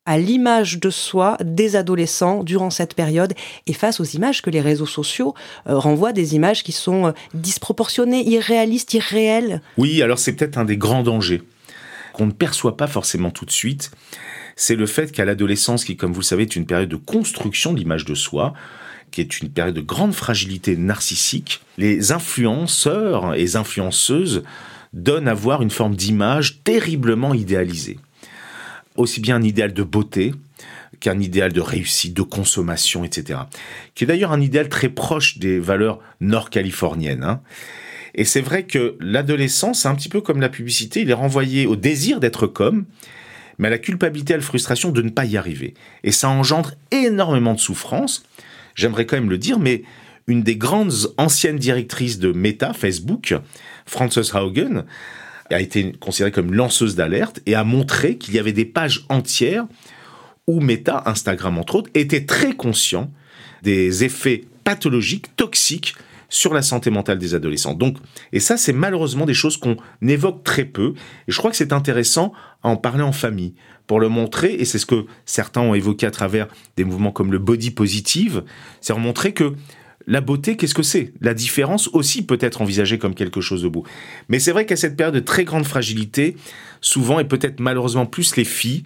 à 0.08 0.18
l'image 0.18 0.80
de 0.80 0.90
soi 0.90 1.38
des 1.44 1.76
adolescents 1.76 2.44
durant 2.44 2.72
cette 2.72 2.96
période 2.96 3.34
et 3.68 3.74
face 3.74 4.00
aux 4.00 4.06
images 4.06 4.42
que 4.42 4.50
les 4.50 4.62
réseaux 4.62 4.88
sociaux 4.88 5.36
euh, 5.68 5.78
renvoient, 5.78 6.14
des 6.14 6.34
images 6.34 6.64
qui 6.64 6.72
sont 6.72 7.08
euh, 7.08 7.12
disproportionnées, 7.34 8.26
irréalistes, 8.28 8.94
irréelles. 8.94 9.62
Oui, 9.78 10.02
alors 10.02 10.18
c'est 10.18 10.34
peut-être 10.34 10.58
un 10.58 10.66
des 10.66 10.78
grands 10.78 11.04
dangers 11.04 11.44
qu'on 12.14 12.26
ne 12.26 12.32
perçoit 12.32 12.78
pas 12.78 12.88
forcément 12.88 13.32
tout 13.32 13.46
de 13.46 13.52
suite. 13.52 13.92
C'est 14.56 14.76
le 14.76 14.88
fait 14.88 15.12
qu'à 15.12 15.26
l'adolescence, 15.26 15.84
qui 15.84 15.98
comme 15.98 16.14
vous 16.14 16.22
le 16.22 16.26
savez 16.26 16.44
est 16.44 16.56
une 16.56 16.66
période 16.66 16.90
de 16.90 16.96
construction 16.96 17.74
de 17.74 17.78
l'image 17.78 18.06
de 18.06 18.16
soi, 18.16 18.54
qui 19.12 19.20
est 19.20 19.42
une 19.42 19.50
période 19.50 19.76
de 19.76 19.82
grande 19.82 20.14
fragilité 20.14 20.78
narcissique, 20.78 21.62
les 21.78 22.14
influenceurs 22.14 23.36
et 23.36 23.40
les 23.40 23.56
influenceuses 23.58 24.44
donnent 24.94 25.28
à 25.28 25.34
voir 25.34 25.62
une 25.62 25.70
forme 25.70 25.96
d'image 25.96 26.64
terriblement 26.64 27.34
idéalisée 27.34 28.00
aussi 28.98 29.22
bien 29.22 29.38
un 29.38 29.44
idéal 29.44 29.74
de 29.74 29.84
beauté 29.84 30.34
qu'un 31.00 31.20
idéal 31.20 31.54
de 31.54 31.62
réussite, 31.62 32.16
de 32.16 32.22
consommation, 32.24 33.04
etc. 33.04 33.40
Qui 33.96 34.04
est 34.04 34.08
d'ailleurs 34.08 34.32
un 34.32 34.42
idéal 34.42 34.70
très 34.70 34.90
proche 34.90 35.38
des 35.38 35.60
valeurs 35.60 36.00
nord-californiennes. 36.22 37.24
Hein. 37.24 37.42
Et 38.16 38.26
c'est 38.26 38.42
vrai 38.42 38.64
que 38.64 38.96
l'adolescence, 39.00 39.86
un 39.86 39.96
petit 39.96 40.10
peu 40.10 40.22
comme 40.22 40.42
la 40.42 40.50
publicité, 40.50 41.02
il 41.02 41.10
est 41.10 41.14
renvoyé 41.14 41.68
au 41.68 41.76
désir 41.76 42.20
d'être 42.20 42.48
comme, 42.48 42.86
mais 43.60 43.68
à 43.68 43.72
la 43.72 43.78
culpabilité, 43.78 44.34
à 44.34 44.38
la 44.38 44.44
frustration 44.44 44.92
de 44.92 45.02
ne 45.02 45.10
pas 45.10 45.26
y 45.26 45.38
arriver. 45.38 45.76
Et 46.04 46.12
ça 46.12 46.30
engendre 46.30 46.74
énormément 46.92 47.54
de 47.54 47.60
souffrance. 47.60 48.24
J'aimerais 48.76 49.06
quand 49.06 49.18
même 49.18 49.30
le 49.30 49.38
dire, 49.38 49.60
mais 49.60 49.84
une 50.28 50.44
des 50.44 50.58
grandes 50.58 51.14
anciennes 51.18 51.58
directrices 51.58 52.20
de 52.20 52.32
Meta, 52.32 52.74
Facebook, 52.74 53.36
Frances 53.86 54.34
Haugen, 54.34 54.84
a 55.50 55.62
été 55.62 55.92
considérée 55.94 56.32
comme 56.32 56.54
lanceuse 56.54 56.96
d'alerte 56.96 57.42
et 57.46 57.56
a 57.56 57.64
montré 57.64 58.18
qu'il 58.18 58.34
y 58.34 58.40
avait 58.40 58.54
des 58.54 58.66
pages 58.66 59.06
entières 59.10 59.66
où 60.48 60.62
Meta, 60.62 61.04
Instagram 61.06 61.58
entre 61.58 61.76
autres, 61.76 61.90
était 61.94 62.26
très 62.26 62.56
conscient 62.56 63.12
des 63.64 64.04
effets 64.04 64.46
pathologiques, 64.64 65.36
toxiques 65.36 65.96
sur 66.30 66.54
la 66.54 66.62
santé 66.62 66.90
mentale 66.90 67.18
des 67.18 67.36
adolescents. 67.36 67.74
Donc, 67.74 67.98
et 68.34 68.40
ça, 68.40 68.58
c'est 68.58 68.74
malheureusement 68.74 69.26
des 69.26 69.34
choses 69.34 69.58
qu'on 69.58 69.78
évoque 70.02 70.44
très 70.44 70.66
peu. 70.66 70.94
Et 71.28 71.32
je 71.32 71.38
crois 71.38 71.52
que 71.52 71.58
c'est 71.58 71.74
intéressant 71.74 72.34
à 72.64 72.70
en 72.70 72.78
parler 72.78 73.04
en 73.04 73.12
famille 73.12 73.54
pour 73.88 74.00
le 74.00 74.10
montrer. 74.10 74.54
Et 74.54 74.66
c'est 74.66 74.80
ce 74.80 74.86
que 74.86 75.06
certains 75.26 75.62
ont 75.62 75.74
évoqué 75.74 76.06
à 76.06 76.12
travers 76.12 76.48
des 76.76 76.84
mouvements 76.84 77.12
comme 77.12 77.32
le 77.32 77.40
body 77.40 77.72
positive. 77.72 78.44
C'est 78.82 78.98
montrer 78.98 79.34
que 79.34 79.54
la 80.08 80.22
beauté, 80.22 80.56
qu'est-ce 80.56 80.74
que 80.74 80.84
c'est? 80.84 81.14
La 81.20 81.34
différence 81.34 81.90
aussi 81.90 82.26
peut 82.26 82.38
être 82.40 82.62
envisagée 82.62 82.98
comme 82.98 83.14
quelque 83.14 83.42
chose 83.42 83.62
de 83.62 83.68
beau. 83.68 83.84
Mais 84.30 84.40
c'est 84.40 84.54
vrai 84.54 84.66
qu'à 84.66 84.78
cette 84.78 84.96
période 84.96 85.14
de 85.14 85.20
très 85.20 85.44
grande 85.44 85.66
fragilité, 85.66 86.38
souvent 86.80 87.20
et 87.20 87.26
peut-être 87.26 87.60
malheureusement 87.60 88.06
plus 88.06 88.38
les 88.38 88.46
filles 88.46 88.84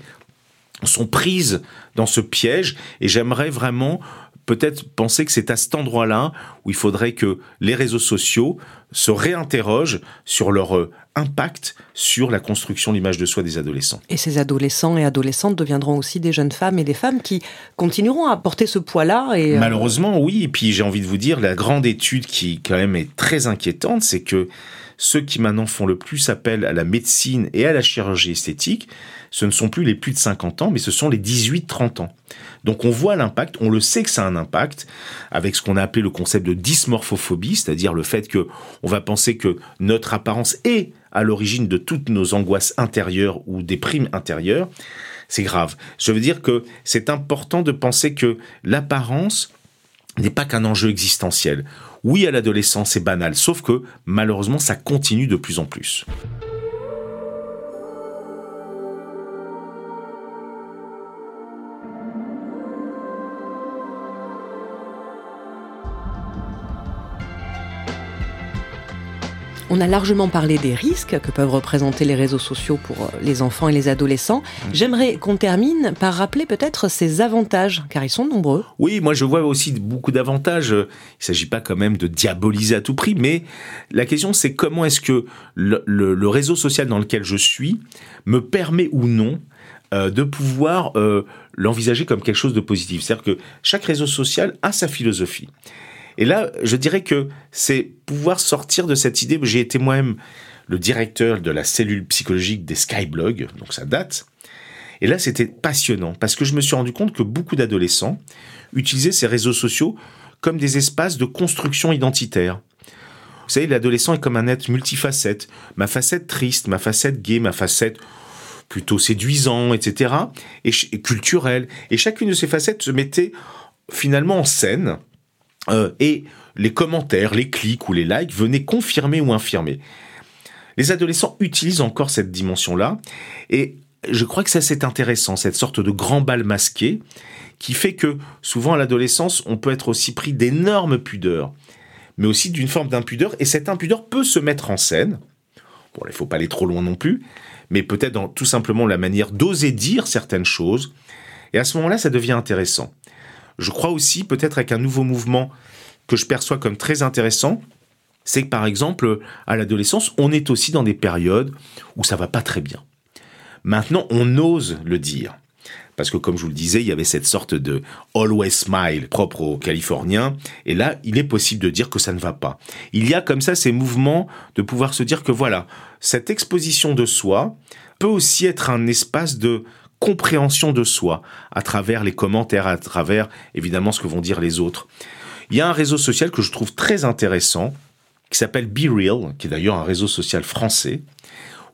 sont 0.84 1.06
prises 1.06 1.62
dans 1.96 2.08
ce 2.08 2.22
piège 2.22 2.76
et 3.02 3.08
j'aimerais 3.08 3.52
vraiment 3.52 4.02
peut-être 4.48 4.90
penser 4.96 5.24
que 5.24 5.32
c'est 5.32 5.52
à 5.52 5.56
cet 5.56 5.76
endroit-là 5.76 6.32
où 6.66 6.72
il 6.72 6.76
faudrait 6.76 7.14
que 7.14 7.38
les 7.60 7.76
réseaux 7.76 8.00
sociaux 8.00 8.58
se 8.92 9.12
réinterrogent 9.12 10.02
sur 10.26 10.52
leur 10.52 10.76
euh, 10.76 10.92
impact 11.15 11.76
sur 11.93 12.32
la 12.32 12.39
construction 12.39 12.91
de 12.91 12.97
l'image 12.97 13.17
de 13.17 13.26
soi 13.26 13.43
des 13.43 13.58
adolescents. 13.58 14.02
Et 14.10 14.17
ces 14.17 14.38
adolescents 14.38 14.97
et 14.97 15.04
adolescentes 15.04 15.56
deviendront 15.56 15.97
aussi 15.97 16.19
des 16.19 16.32
jeunes 16.32 16.52
femmes 16.52 16.80
et 16.80 16.84
des 16.84 16.93
femmes 16.93 17.21
qui 17.21 17.41
continueront 17.76 18.28
à 18.28 18.38
porter 18.38 18.65
ce 18.65 18.80
poids-là. 18.80 19.34
Et 19.36 19.56
euh, 19.56 19.60
Malheureusement, 19.60 20.19
oui. 20.19 20.43
Et 20.43 20.47
puis 20.47 20.71
j'ai 20.71 20.84
envie 20.84 21.02
de 21.02 21.08
vous 21.08 21.17
dire, 21.17 21.39
la 21.39 21.56
grande 21.56 21.86
étude 21.86 22.26
qui 22.26 22.62
quand 22.62 22.78
même 22.78 22.95
est 22.95 23.13
très 23.15 23.47
inquiétante, 23.47 24.04
c'est 24.04 24.21
que 24.21 24.47
ceux 24.97 25.21
qui 25.21 25.41
maintenant 25.41 25.65
font 25.65 25.88
le 25.88 25.97
plus 25.97 26.30
appel 26.30 26.63
à 26.63 26.74
la 26.74 26.84
médecine 26.84 27.50
et 27.54 27.65
à 27.65 27.74
la 27.74 27.82
chirurgie 27.82 28.32
esthétique, 28.32 28.88
ce 29.32 29.45
ne 29.45 29.52
sont 29.52 29.67
plus 29.67 29.84
les 29.84 29.95
plus 29.95 30.12
de 30.12 30.17
50 30.17 30.62
ans, 30.62 30.69
mais 30.69 30.78
ce 30.78 30.91
sont 30.91 31.10
les 31.10 31.17
18-30 31.17 32.02
ans. 32.02 32.13
Donc 32.65 32.86
on 32.86 32.91
voit 32.91 33.15
l'impact, 33.15 33.56
on 33.62 33.69
le 33.69 33.80
sait 33.80 34.04
que 34.04 34.12
ça 34.12 34.24
a 34.24 34.28
un 34.28 34.36
impact, 34.36 34.86
avec 35.32 35.56
ce 35.56 35.63
qu'on 35.63 35.76
a 35.76 35.82
appelé 35.82 36.04
le 36.04 36.12
concept 36.12 36.45
de 36.45 36.54
dysmorphophobie, 36.54 37.56
c'est-à-dire 37.56 37.95
le 37.95 38.04
fait 38.04 38.28
que 38.28 38.47
on 38.84 38.88
va 38.88 39.02
penser 39.02 39.38
que 39.38 39.58
notre 39.80 40.13
apparence 40.13 40.58
est 40.65 40.91
à 41.12 41.24
l'origine 41.24 41.67
de 41.67 41.78
toutes 41.78 42.10
nos 42.10 42.34
angoisses 42.34 42.74
intérieures 42.78 43.47
ou 43.47 43.62
des 43.62 43.78
primes 43.78 44.10
intérieures. 44.13 44.69
C'est 45.28 45.43
grave. 45.43 45.76
Je 45.97 46.12
veux 46.12 46.19
dire 46.19 46.41
que 46.41 46.63
c'est 46.84 47.10
important 47.10 47.62
de 47.62 47.71
penser 47.71 48.13
que 48.13 48.38
l'apparence 48.63 49.52
n'est 50.17 50.30
pas 50.30 50.45
qu'un 50.45 50.65
enjeu 50.65 50.89
existentiel. 50.89 51.65
Oui, 52.04 52.28
à 52.28 52.32
l'adolescence, 52.32 52.91
c'est 52.91 53.04
banal, 53.04 53.36
sauf 53.36 53.62
que 53.62 53.84
malheureusement, 54.06 54.60
ça 54.60 54.76
continue 54.76 55.28
de 55.28 55.36
plus 55.36 55.60
en 55.60 55.65
plus. 55.65 56.06
On 69.74 69.80
a 69.80 69.88
largement 69.88 70.28
parlé 70.28 70.58
des 70.58 70.76
risques 70.76 71.18
que 71.22 71.32
peuvent 71.32 71.50
représenter 71.50 72.04
les 72.04 72.14
réseaux 72.14 72.40
sociaux 72.40 72.78
pour 72.84 73.04
euh, 73.04 73.08
les 73.22 73.42
enfants 73.42 73.70
et 73.70 73.72
les 73.72 73.88
adolescents. 73.88 74.40
Mmh. 74.40 74.70
J'aimerais 74.74 75.16
qu'on 75.16 75.38
termine 75.38 75.94
par 75.98 76.14
rappeler 76.14 76.46
peut-être 76.46 76.90
ses 76.90 77.22
avantages, 77.22 77.82
car 77.90 78.04
ils 78.04 78.10
sont 78.10 78.28
nombreux. 78.28 78.66
Oui, 78.80 79.00
moi 79.00 79.14
je 79.14 79.24
vois 79.24 79.44
aussi 79.44 79.72
beaucoup 79.72 80.12
d'avantages. 80.12 80.72
Il 80.72 80.76
ne 80.76 80.86
s'agit 81.20 81.46
pas 81.46 81.62
quand 81.62 81.78
même 81.78 81.96
de 81.96 82.08
diaboliser 82.08 82.76
à 82.76 82.82
tout 82.82 82.96
prix, 82.96 83.16
mais 83.16 83.44
la 83.92 84.06
question 84.06 84.34
c'est 84.34 84.56
comment 84.56 84.84
est-ce 84.84 85.00
que 85.00 85.24
le, 85.56 86.28
réseau 86.28 86.58
social 86.58 86.88
dans 86.88 87.00
lequel 87.00 87.24
je 87.24 87.38
suis 87.38 87.80
me 88.26 88.42
permet 88.42 88.90
ou 88.92 89.08
non 89.08 89.40
euh, 89.94 90.10
de 90.10 90.24
pouvoir 90.24 90.92
euh, 90.98 91.26
l'envisager 91.56 92.06
comme 92.06 92.22
quelque 92.22 92.36
chose 92.36 92.54
de 92.54 92.60
positif. 92.60 93.04
C'est-à-dire 93.04 93.24
que 93.24 93.38
chaque 93.64 93.86
réseau 93.86 94.08
social 94.08 94.58
a 94.64 94.74
sa 94.74 94.90
philosophie. 94.90 95.48
Et 96.17 96.26
là, 96.26 96.52
je 96.63 96.76
dirais 96.76 97.04
que 97.04 97.30
c'est 97.52 97.91
pouvoir 98.06 98.39
sortir 98.39 98.88
de 98.88 98.95
cette 98.95 99.21
idée. 99.21 99.39
J'ai 99.43 99.60
été 99.60 99.80
moi-même 99.80 100.17
le 100.67 100.80
directeur 100.80 101.41
de 101.41 101.52
la 101.52 101.63
cellule 101.63 102.06
psychologique 102.06 102.65
des 102.65 102.76
Skyblogs, 102.76 103.47
donc 103.58 103.74
ça 103.74 103.86
date. 103.86 104.26
Et 105.02 105.08
là, 105.08 105.17
c'était 105.17 105.47
passionnant 105.47 106.13
parce 106.13 106.36
que 106.36 106.45
je 106.45 106.54
me 106.54 106.62
suis 106.62 106.76
rendu 106.76 106.93
compte 106.93 107.13
que 107.13 107.24
beaucoup 107.24 107.56
d'adolescents 107.56 108.19
utilisaient 108.74 109.12
ces 109.12 109.28
réseaux 109.28 109.54
sociaux 109.54 109.95
comme 110.41 110.58
des 110.58 110.78
espaces 110.78 111.17
de 111.17 111.26
construction 111.26 111.91
identitaire. 111.91 112.62
Vous 112.88 113.56
savez, 113.56 113.67
l'adolescent 113.67 114.13
est 114.13 114.19
comme 114.19 114.38
un 114.38 114.47
être 114.47 114.69
multifacette. 114.69 115.47
Ma 115.76 115.88
facette 115.88 116.28
triste, 116.28 116.67
ma 116.67 116.78
facette 116.78 117.21
gay, 117.21 117.39
ma 117.39 117.52
facette 117.52 117.97
plutôt 118.69 118.97
séduisant, 118.97 119.74
etc. 119.74 120.13
Et, 120.63 120.71
culturelle. 121.02 121.67
Et 121.89 121.97
chacune 121.97 122.30
de 122.30 122.34
ces 122.34 122.47
facettes 122.47 122.82
se 122.82 122.91
mettait 122.91 123.34
finalement 123.91 124.39
en 124.39 124.45
scène. 124.45 124.97
Euh, 125.69 125.91
et 126.00 126.26
les 126.56 126.74
commentaires, 126.74 127.34
les 127.34 127.50
clics 127.50 127.88
ou 127.88 127.93
les 127.93 128.06
likes 128.06 128.34
venaient 128.34 128.65
confirmer 128.65 129.21
ou 129.21 129.34
infirmer. 129.34 129.80
Les 130.78 130.91
adolescents 130.91 131.38
utilisent 131.39 131.82
encore 131.82 132.10
cette 132.10 132.32
dimension-là. 132.32 133.00
Et 133.50 133.78
je 134.10 134.26
crois 134.26 134.43
que 134.43 134.50
ça 134.50 134.62
c'est 134.62 134.84
intéressant, 134.84 135.36
cette 135.36 135.56
sorte 135.56 135.80
de 135.80 135.91
grand 135.91 136.21
bal 136.21 136.43
masqué 136.43 137.02
qui 137.60 137.74
fait 137.74 137.93
que 137.93 138.17
souvent 138.41 138.74
à 138.74 138.78
l'adolescence, 138.78 139.43
on 139.45 139.58
peut 139.58 139.71
être 139.71 139.89
aussi 139.89 140.13
pris 140.13 140.34
d'énormes 140.34 140.97
pudeurs 140.97 141.54
mais 142.17 142.28
aussi 142.28 142.52
d'une 142.52 142.67
forme 142.67 142.88
d'impudeur. 142.88 143.36
Et 143.39 143.45
cette 143.45 143.67
impudeur 143.67 144.06
peut 144.06 144.24
se 144.24 144.39
mettre 144.39 144.69
en 144.69 144.78
scène. 144.78 145.19
Bon, 145.95 146.04
il 146.08 146.13
faut 146.13 146.28
pas 146.28 146.38
aller 146.38 146.47
trop 146.47 146.65
loin 146.65 146.82
non 146.82 146.95
plus, 146.95 147.21
mais 147.69 147.84
peut-être 147.84 148.13
dans 148.13 148.28
tout 148.28 148.45
simplement 148.45 148.88
la 148.88 148.97
manière 148.97 149.32
d'oser 149.32 149.71
dire 149.71 150.08
certaines 150.08 150.45
choses. 150.45 150.93
Et 151.54 151.60
à 151.60 151.63
ce 151.63 151.78
moment-là, 151.78 151.97
ça 151.97 152.10
devient 152.10 152.32
intéressant. 152.34 152.93
Je 153.62 153.71
crois 153.71 153.91
aussi, 153.91 154.24
peut-être 154.24 154.58
avec 154.58 154.71
un 154.71 154.78
nouveau 154.78 155.04
mouvement 155.04 155.52
que 156.08 156.15
je 156.15 156.26
perçois 156.26 156.58
comme 156.58 156.78
très 156.78 157.04
intéressant, 157.04 157.62
c'est 158.26 158.43
que 158.43 158.50
par 158.50 158.65
exemple, 158.65 159.19
à 159.47 159.56
l'adolescence, 159.56 160.12
on 160.17 160.32
est 160.32 160.50
aussi 160.50 160.71
dans 160.71 160.84
des 160.84 160.93
périodes 160.93 161.54
où 161.95 162.04
ça 162.04 162.15
va 162.15 162.28
pas 162.28 162.41
très 162.41 162.62
bien. 162.62 162.84
Maintenant, 163.63 164.08
on 164.10 164.38
ose 164.38 164.80
le 164.84 165.00
dire 165.00 165.36
parce 165.95 166.10
que 166.10 166.17
comme 166.17 166.36
je 166.36 166.43
vous 166.43 166.47
le 166.47 166.56
disais, 166.56 166.82
il 166.82 166.88
y 166.88 166.91
avait 166.91 167.04
cette 167.04 167.28
sorte 167.28 167.54
de 167.54 167.84
always 168.15 168.50
smile 168.50 169.08
propre 169.08 169.41
aux 169.41 169.58
Californiens, 169.58 170.36
et 170.65 170.74
là, 170.74 170.95
il 171.04 171.19
est 171.19 171.24
possible 171.24 171.62
de 171.62 171.69
dire 171.69 171.91
que 171.91 172.00
ça 172.00 172.12
ne 172.12 172.17
va 172.17 172.34
pas. 172.34 172.58
Il 172.91 173.08
y 173.08 173.13
a 173.13 173.21
comme 173.21 173.41
ça 173.41 173.54
ces 173.54 173.71
mouvements 173.71 174.28
de 174.56 174.63
pouvoir 174.63 174.95
se 174.95 175.04
dire 175.04 175.21
que 175.21 175.32
voilà, 175.32 175.67
cette 176.00 176.32
exposition 176.32 176.95
de 176.95 177.06
soi 177.06 177.56
peut 178.00 178.08
aussi 178.08 178.47
être 178.47 178.71
un 178.71 178.88
espace 178.88 179.38
de 179.38 179.63
compréhension 180.02 180.74
de 180.74 180.84
soi 180.84 181.22
à 181.52 181.62
travers 181.62 182.04
les 182.04 182.12
commentaires, 182.12 182.66
à 182.66 182.76
travers 182.78 183.30
évidemment 183.54 183.92
ce 183.92 184.02
que 184.02 184.08
vont 184.08 184.20
dire 184.20 184.42
les 184.42 184.60
autres. 184.60 184.88
Il 185.52 185.58
y 185.58 185.62
a 185.62 185.70
un 185.70 185.74
réseau 185.74 185.98
social 185.98 186.32
que 186.32 186.42
je 186.42 186.52
trouve 186.52 186.74
très 186.74 187.06
intéressant, 187.06 187.74
qui 188.32 188.38
s'appelle 188.40 188.66
Be 188.66 188.90
Real, 188.90 189.36
qui 189.38 189.46
est 189.46 189.50
d'ailleurs 189.50 189.76
un 189.76 189.84
réseau 189.84 190.08
social 190.08 190.44
français, 190.44 191.04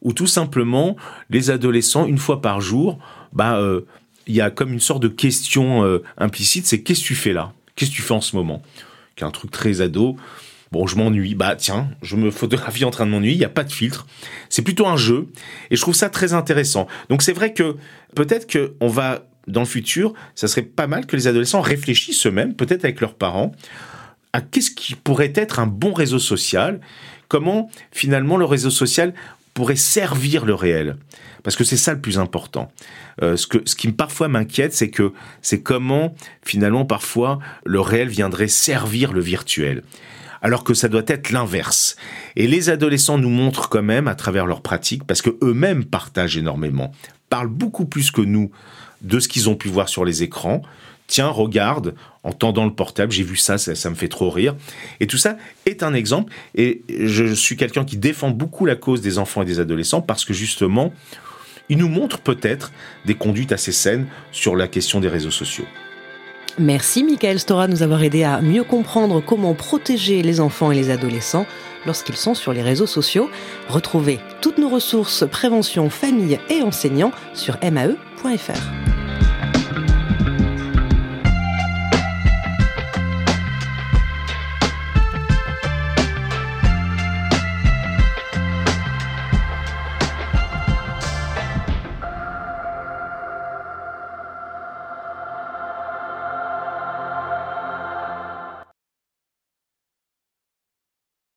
où 0.01 0.11
tout 0.11 0.27
simplement 0.27 0.97
les 1.29 1.51
adolescents, 1.51 2.05
une 2.05 2.17
fois 2.17 2.41
par 2.41 2.59
jour, 2.59 2.99
bah, 3.31 3.59
euh, 3.59 3.81
il 4.27 4.35
y 4.35 4.41
a 4.41 4.49
comme 4.49 4.73
une 4.73 4.81
sorte 4.81 5.01
de 5.01 5.07
question 5.07 5.85
euh, 5.85 6.03
implicite, 6.17 6.67
c'est 6.67 6.81
qu'est-ce 6.81 7.01
que 7.01 7.07
tu 7.07 7.15
fais 7.15 7.33
là? 7.33 7.53
Qu'est-ce 7.75 7.91
que 7.91 7.95
tu 7.95 8.01
fais 8.01 8.13
en 8.13 8.21
ce 8.21 8.35
moment? 8.35 8.61
Qui 9.15 9.23
est 9.23 9.27
un 9.27 9.31
truc 9.31 9.51
très 9.51 9.79
ado. 9.79 10.17
Bon, 10.71 10.87
je 10.87 10.97
m'ennuie. 10.97 11.35
Bah 11.35 11.55
tiens, 11.55 11.89
je 12.01 12.15
me 12.15 12.31
photographie 12.31 12.85
en 12.85 12.91
train 12.91 13.05
de 13.05 13.11
m'ennuyer. 13.11 13.33
Il 13.33 13.39
n'y 13.39 13.45
a 13.45 13.49
pas 13.49 13.63
de 13.63 13.71
filtre. 13.71 14.05
C'est 14.49 14.61
plutôt 14.61 14.87
un 14.87 14.97
jeu, 14.97 15.27
et 15.71 15.75
je 15.75 15.81
trouve 15.81 15.95
ça 15.95 16.09
très 16.09 16.33
intéressant. 16.33 16.87
Donc 17.09 17.21
c'est 17.21 17.33
vrai 17.33 17.53
que 17.53 17.75
peut-être 18.15 18.47
que 18.47 18.73
on 18.81 18.87
va 18.87 19.25
dans 19.47 19.61
le 19.61 19.65
futur, 19.65 20.13
ça 20.35 20.47
serait 20.47 20.61
pas 20.61 20.87
mal 20.87 21.05
que 21.05 21.15
les 21.15 21.27
adolescents 21.27 21.61
réfléchissent 21.61 22.25
eux-mêmes, 22.27 22.53
peut-être 22.53 22.83
avec 22.83 22.99
leurs 22.99 23.15
parents, 23.15 23.53
à 24.33 24.41
qu'est-ce 24.41 24.71
qui 24.71 24.95
pourrait 24.95 25.33
être 25.35 25.59
un 25.59 25.67
bon 25.67 25.93
réseau 25.93 26.19
social. 26.19 26.81
Comment 27.29 27.69
finalement 27.91 28.37
le 28.37 28.45
réseau 28.45 28.69
social 28.69 29.13
pourrait 29.53 29.75
servir 29.75 30.45
le 30.45 30.53
réel. 30.53 30.97
Parce 31.43 31.55
que 31.55 31.63
c'est 31.63 31.77
ça 31.77 31.93
le 31.93 31.99
plus 31.99 32.19
important. 32.19 32.71
Euh, 33.23 33.35
ce, 33.35 33.47
que, 33.47 33.57
ce 33.65 33.75
qui 33.75 33.91
parfois 33.91 34.27
m'inquiète, 34.27 34.73
c'est 34.73 34.91
que 34.91 35.13
c'est 35.41 35.61
comment 35.61 36.13
finalement 36.43 36.85
parfois 36.85 37.39
le 37.65 37.79
réel 37.79 38.07
viendrait 38.07 38.49
servir 38.49 39.13
le 39.13 39.21
virtuel. 39.21 39.81
Alors 40.41 40.63
que 40.63 40.73
ça 40.73 40.87
doit 40.87 41.03
être 41.07 41.31
l'inverse. 41.31 41.95
Et 42.35 42.47
les 42.47 42.69
adolescents 42.69 43.17
nous 43.17 43.29
montrent 43.29 43.69
quand 43.69 43.83
même 43.83 44.07
à 44.07 44.15
travers 44.15 44.45
leurs 44.45 44.61
pratiques, 44.61 45.03
parce 45.03 45.21
que 45.21 45.37
eux-mêmes 45.41 45.85
partagent 45.85 46.37
énormément, 46.37 46.91
parlent 47.29 47.47
beaucoup 47.47 47.85
plus 47.85 48.11
que 48.11 48.21
nous 48.21 48.51
de 49.01 49.19
ce 49.19 49.27
qu'ils 49.27 49.49
ont 49.49 49.55
pu 49.55 49.67
voir 49.67 49.89
sur 49.89 50.05
les 50.05 50.23
écrans, 50.23 50.61
tiens, 51.07 51.29
regarde, 51.29 51.95
en 52.23 52.33
tendant 52.33 52.65
le 52.65 52.73
portable, 52.73 53.11
j'ai 53.11 53.23
vu 53.23 53.37
ça, 53.37 53.57
ça, 53.57 53.89
me 53.89 53.95
fait 53.95 54.09
trop 54.09 54.29
rire. 54.29 54.55
Et 54.99 55.07
tout 55.07 55.17
ça 55.17 55.37
est 55.65 55.81
un 55.81 55.93
exemple. 55.93 56.33
Et 56.55 56.81
je 56.89 57.33
suis 57.33 57.55
quelqu'un 57.55 57.85
qui 57.85 57.97
défend 57.97 58.29
beaucoup 58.29 58.65
la 58.65 58.75
cause 58.75 59.01
des 59.01 59.17
enfants 59.17 59.41
et 59.41 59.45
des 59.45 59.59
adolescents 59.59 60.01
parce 60.01 60.25
que 60.25 60.33
justement, 60.33 60.93
il 61.69 61.77
nous 61.77 61.89
montre 61.89 62.19
peut-être 62.19 62.71
des 63.05 63.15
conduites 63.15 63.51
assez 63.51 63.71
saines 63.71 64.07
sur 64.31 64.55
la 64.55 64.67
question 64.67 64.99
des 64.99 65.09
réseaux 65.09 65.31
sociaux. 65.31 65.65
Merci 66.59 67.03
Michael 67.03 67.39
Stora 67.39 67.67
de 67.67 67.71
nous 67.71 67.83
avoir 67.83 68.01
aidé 68.01 68.23
à 68.23 68.41
mieux 68.41 68.63
comprendre 68.63 69.21
comment 69.21 69.53
protéger 69.53 70.23
les 70.23 70.39
enfants 70.39 70.71
et 70.71 70.75
les 70.75 70.89
adolescents 70.89 71.45
lorsqu'ils 71.85 72.17
sont 72.17 72.33
sur 72.33 72.51
les 72.51 72.63
réseaux 72.63 72.87
sociaux. 72.87 73.29
Retrouvez 73.69 74.19
toutes 74.41 74.57
nos 74.57 74.69
ressources 74.69 75.23
prévention, 75.29 75.91
famille 75.91 76.39
et 76.49 76.63
enseignants 76.63 77.11
sur 77.35 77.57
mae.fr. 77.61 78.96